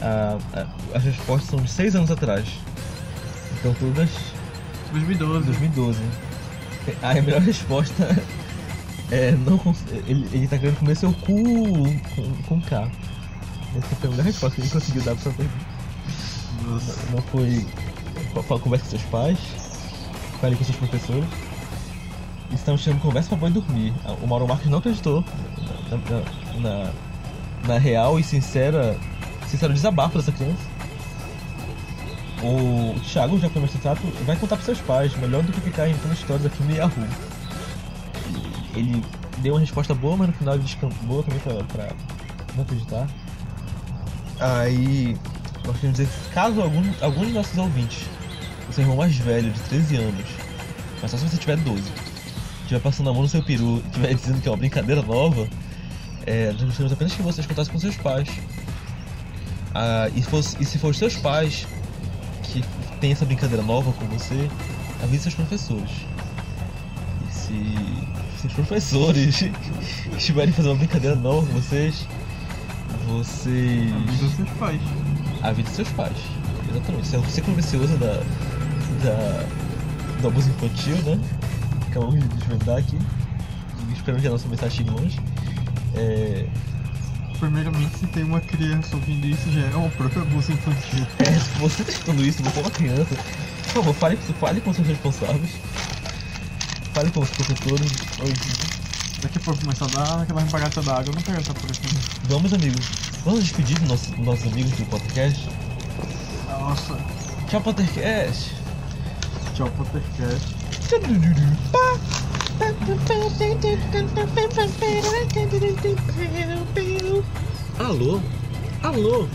Ah, 0.00 0.38
ah, 0.52 0.66
as 0.94 1.04
respostas 1.04 1.48
são 1.50 1.60
de 1.60 1.70
6 1.70 1.96
anos 1.96 2.10
atrás. 2.10 2.46
Então 3.58 3.72
todas 3.74 4.10
2012. 4.92 5.46
2012. 5.46 5.98
Ah, 7.02 7.10
a 7.10 7.14
melhor 7.14 7.40
resposta 7.40 8.04
É, 9.10 9.32
não 9.32 9.58
cons- 9.58 9.84
ele, 10.06 10.26
ele 10.32 10.48
tá 10.48 10.58
querendo 10.58 10.78
comer 10.78 10.96
seu 10.96 11.12
cu 11.12 11.34
com, 12.14 12.34
com 12.48 12.60
K. 12.62 12.90
Essa 13.76 13.96
foi 13.96 14.08
a 14.08 14.10
melhor 14.10 14.24
resposta 14.24 14.56
que 14.56 14.62
ele 14.62 14.70
conseguiu 14.70 15.02
dar 15.02 15.14
pra 15.16 15.32
pergunta. 15.32 15.66
Não 17.12 17.22
foi. 17.30 17.66
fa- 18.32 18.42
fa- 18.42 18.58
Conversa 18.58 18.84
com 18.86 18.90
seus 18.90 19.02
pais, 19.04 19.38
fale 20.40 20.56
com 20.56 20.64
seus 20.64 20.76
professores. 20.76 21.24
Estamos 22.52 22.82
chamando 22.82 23.00
conversa 23.02 23.28
pra 23.30 23.38
boi 23.38 23.50
dormir. 23.50 23.92
O 24.22 24.26
Mauro 24.26 24.46
Marques 24.46 24.68
não 24.70 24.78
acreditou 24.78 25.24
na, 25.90 26.60
na- 26.60 26.90
na- 27.66 27.78
real 27.78 28.18
e 28.18 28.22
sincera, 28.22 28.96
sincero 29.48 29.72
desabafo 29.72 30.18
dessa 30.18 30.30
criança. 30.32 30.62
O 32.42 32.94
Thiago, 33.00 33.38
já 33.40 33.48
que 33.48 33.56
é 33.56 33.60
mais 33.60 33.72
sensato, 33.72 34.02
vai 34.26 34.36
contar 34.36 34.56
pros 34.56 34.66
seus 34.66 34.80
pais, 34.80 35.16
melhor 35.16 35.42
do 35.42 35.50
que 35.50 35.60
ficar 35.62 35.88
inventando 35.88 36.12
histórias 36.12 36.44
aqui 36.46 36.62
no 36.62 36.72
Yahoo. 36.74 37.08
Ele 38.74 39.02
deu 39.38 39.54
uma 39.54 39.60
resposta 39.60 39.94
boa, 39.94 40.16
mas 40.16 40.28
no 40.28 40.34
final 40.34 40.54
ele 40.54 40.62
descambou 40.64 41.22
também 41.22 41.40
pra 41.40 41.88
não 42.54 42.62
acreditar. 42.62 43.06
Aí, 44.38 45.16
nós 45.64 45.76
queremos 45.76 45.98
dizer 45.98 46.08
que 46.08 46.34
caso 46.34 46.60
algum, 46.60 46.82
algum 47.00 47.20
dos 47.24 47.32
nossos 47.32 47.56
ouvintes, 47.56 48.02
o 48.02 48.13
seu 48.74 48.82
irmão 48.82 48.96
mais 48.96 49.16
velho, 49.16 49.50
de 49.50 49.60
13 49.60 49.96
anos, 49.96 50.26
mas 51.00 51.10
só 51.10 51.16
se 51.16 51.24
você 51.28 51.36
tiver 51.36 51.56
12, 51.56 51.82
estiver 52.62 52.80
passando 52.80 53.10
a 53.10 53.12
mão 53.12 53.22
no 53.22 53.28
seu 53.28 53.42
peru 53.42 53.82
e 53.84 53.88
estiver 53.88 54.14
dizendo 54.14 54.40
que 54.40 54.48
é 54.48 54.50
uma 54.50 54.56
brincadeira 54.56 55.02
nova, 55.02 55.46
é, 56.26 56.46
nós 56.52 56.62
gostaríamos 56.62 56.92
apenas 56.92 57.12
que 57.12 57.22
vocês 57.22 57.46
contassem 57.46 57.72
com 57.72 57.78
seus 57.78 57.96
pais. 57.96 58.28
Ah, 59.74 60.08
e, 60.14 60.22
fosse- 60.22 60.56
e 60.60 60.64
se 60.64 60.78
for 60.78 60.90
os 60.90 60.96
seus 60.98 61.16
pais 61.16 61.66
que 62.44 62.64
tem 63.00 63.12
essa 63.12 63.24
brincadeira 63.24 63.62
nova 63.62 63.92
com 63.92 64.06
você, 64.06 64.48
avise 65.02 65.24
seus 65.24 65.34
professores. 65.34 65.90
E 67.28 67.32
se, 67.32 68.40
se 68.40 68.46
os 68.46 68.52
professores 68.52 69.44
estiverem 70.16 70.52
fazendo 70.52 70.72
uma 70.72 70.78
brincadeira 70.78 71.16
nova 71.16 71.46
com 71.46 71.52
vocês, 71.54 72.06
vocês 73.08 73.92
Avisa 73.92 74.28
seus 74.36 74.48
pais. 74.58 74.80
avise 75.42 75.70
seus 75.74 75.88
pais. 75.90 76.16
Exatamente. 76.70 77.06
Se 77.08 77.16
você 77.18 77.40
convencioso 77.42 77.96
da, 77.98 78.22
da, 79.02 79.46
do 80.20 80.28
abuso 80.28 80.48
infantil, 80.50 80.96
né? 80.98 81.18
Acabamos 81.90 82.20
de 82.20 82.28
desvendar 82.28 82.78
aqui. 82.78 82.98
Esperamos 83.92 84.22
que 84.22 84.28
a 84.28 84.30
nossa 84.30 84.48
mensagem 84.48 84.78
chegue 84.78 84.90
longe. 84.90 85.20
É, 85.94 86.46
Primeiramente, 87.38 87.98
se 87.98 88.06
tem 88.06 88.22
uma 88.22 88.40
criança 88.40 88.94
ouvindo 88.94 89.26
isso, 89.26 89.50
já 89.50 89.60
é 89.66 89.76
um 89.76 89.90
próprio 89.90 90.22
abuso 90.22 90.52
infantil. 90.52 91.06
É, 91.18 91.32
se 91.32 91.50
você 91.58 91.82
está 91.82 91.92
escutando 91.92 92.24
isso, 92.24 92.42
você 92.42 92.58
é 92.58 92.62
uma 92.62 92.70
criança, 92.70 93.14
por 93.64 93.72
favor, 93.72 93.94
fale, 93.94 94.16
fale 94.16 94.60
com 94.60 94.72
seus 94.72 94.86
responsáveis. 94.86 95.50
Fale 96.92 97.10
com 97.10 97.20
os 97.20 97.30
professores. 97.30 97.92
Daqui 99.20 99.38
a 99.38 99.40
pouco 99.40 99.60
começa 99.60 99.84
a 99.84 99.88
dar 99.88 100.22
aquela 100.22 100.40
repagada 100.40 100.82
da 100.82 100.98
água, 100.98 101.12
não 101.14 101.22
quero 101.22 101.40
estar 101.40 101.54
por 101.54 101.70
aqui. 101.70 101.96
Vamos, 102.28 102.52
amigos. 102.52 102.86
Vamos 103.24 103.42
despedir 103.42 103.78
dos 103.80 103.88
nossos, 103.88 104.18
nossos 104.18 104.52
amigos 104.52 104.72
do 104.72 104.86
podcast. 104.86 105.48
Nossa. 106.48 106.96
Tchau, 107.48 107.60
podcast. 107.60 108.63
Tchau, 109.54 109.70
Pottercast. 109.70 110.52
Alô? 117.78 118.20
Alô? 118.82 119.28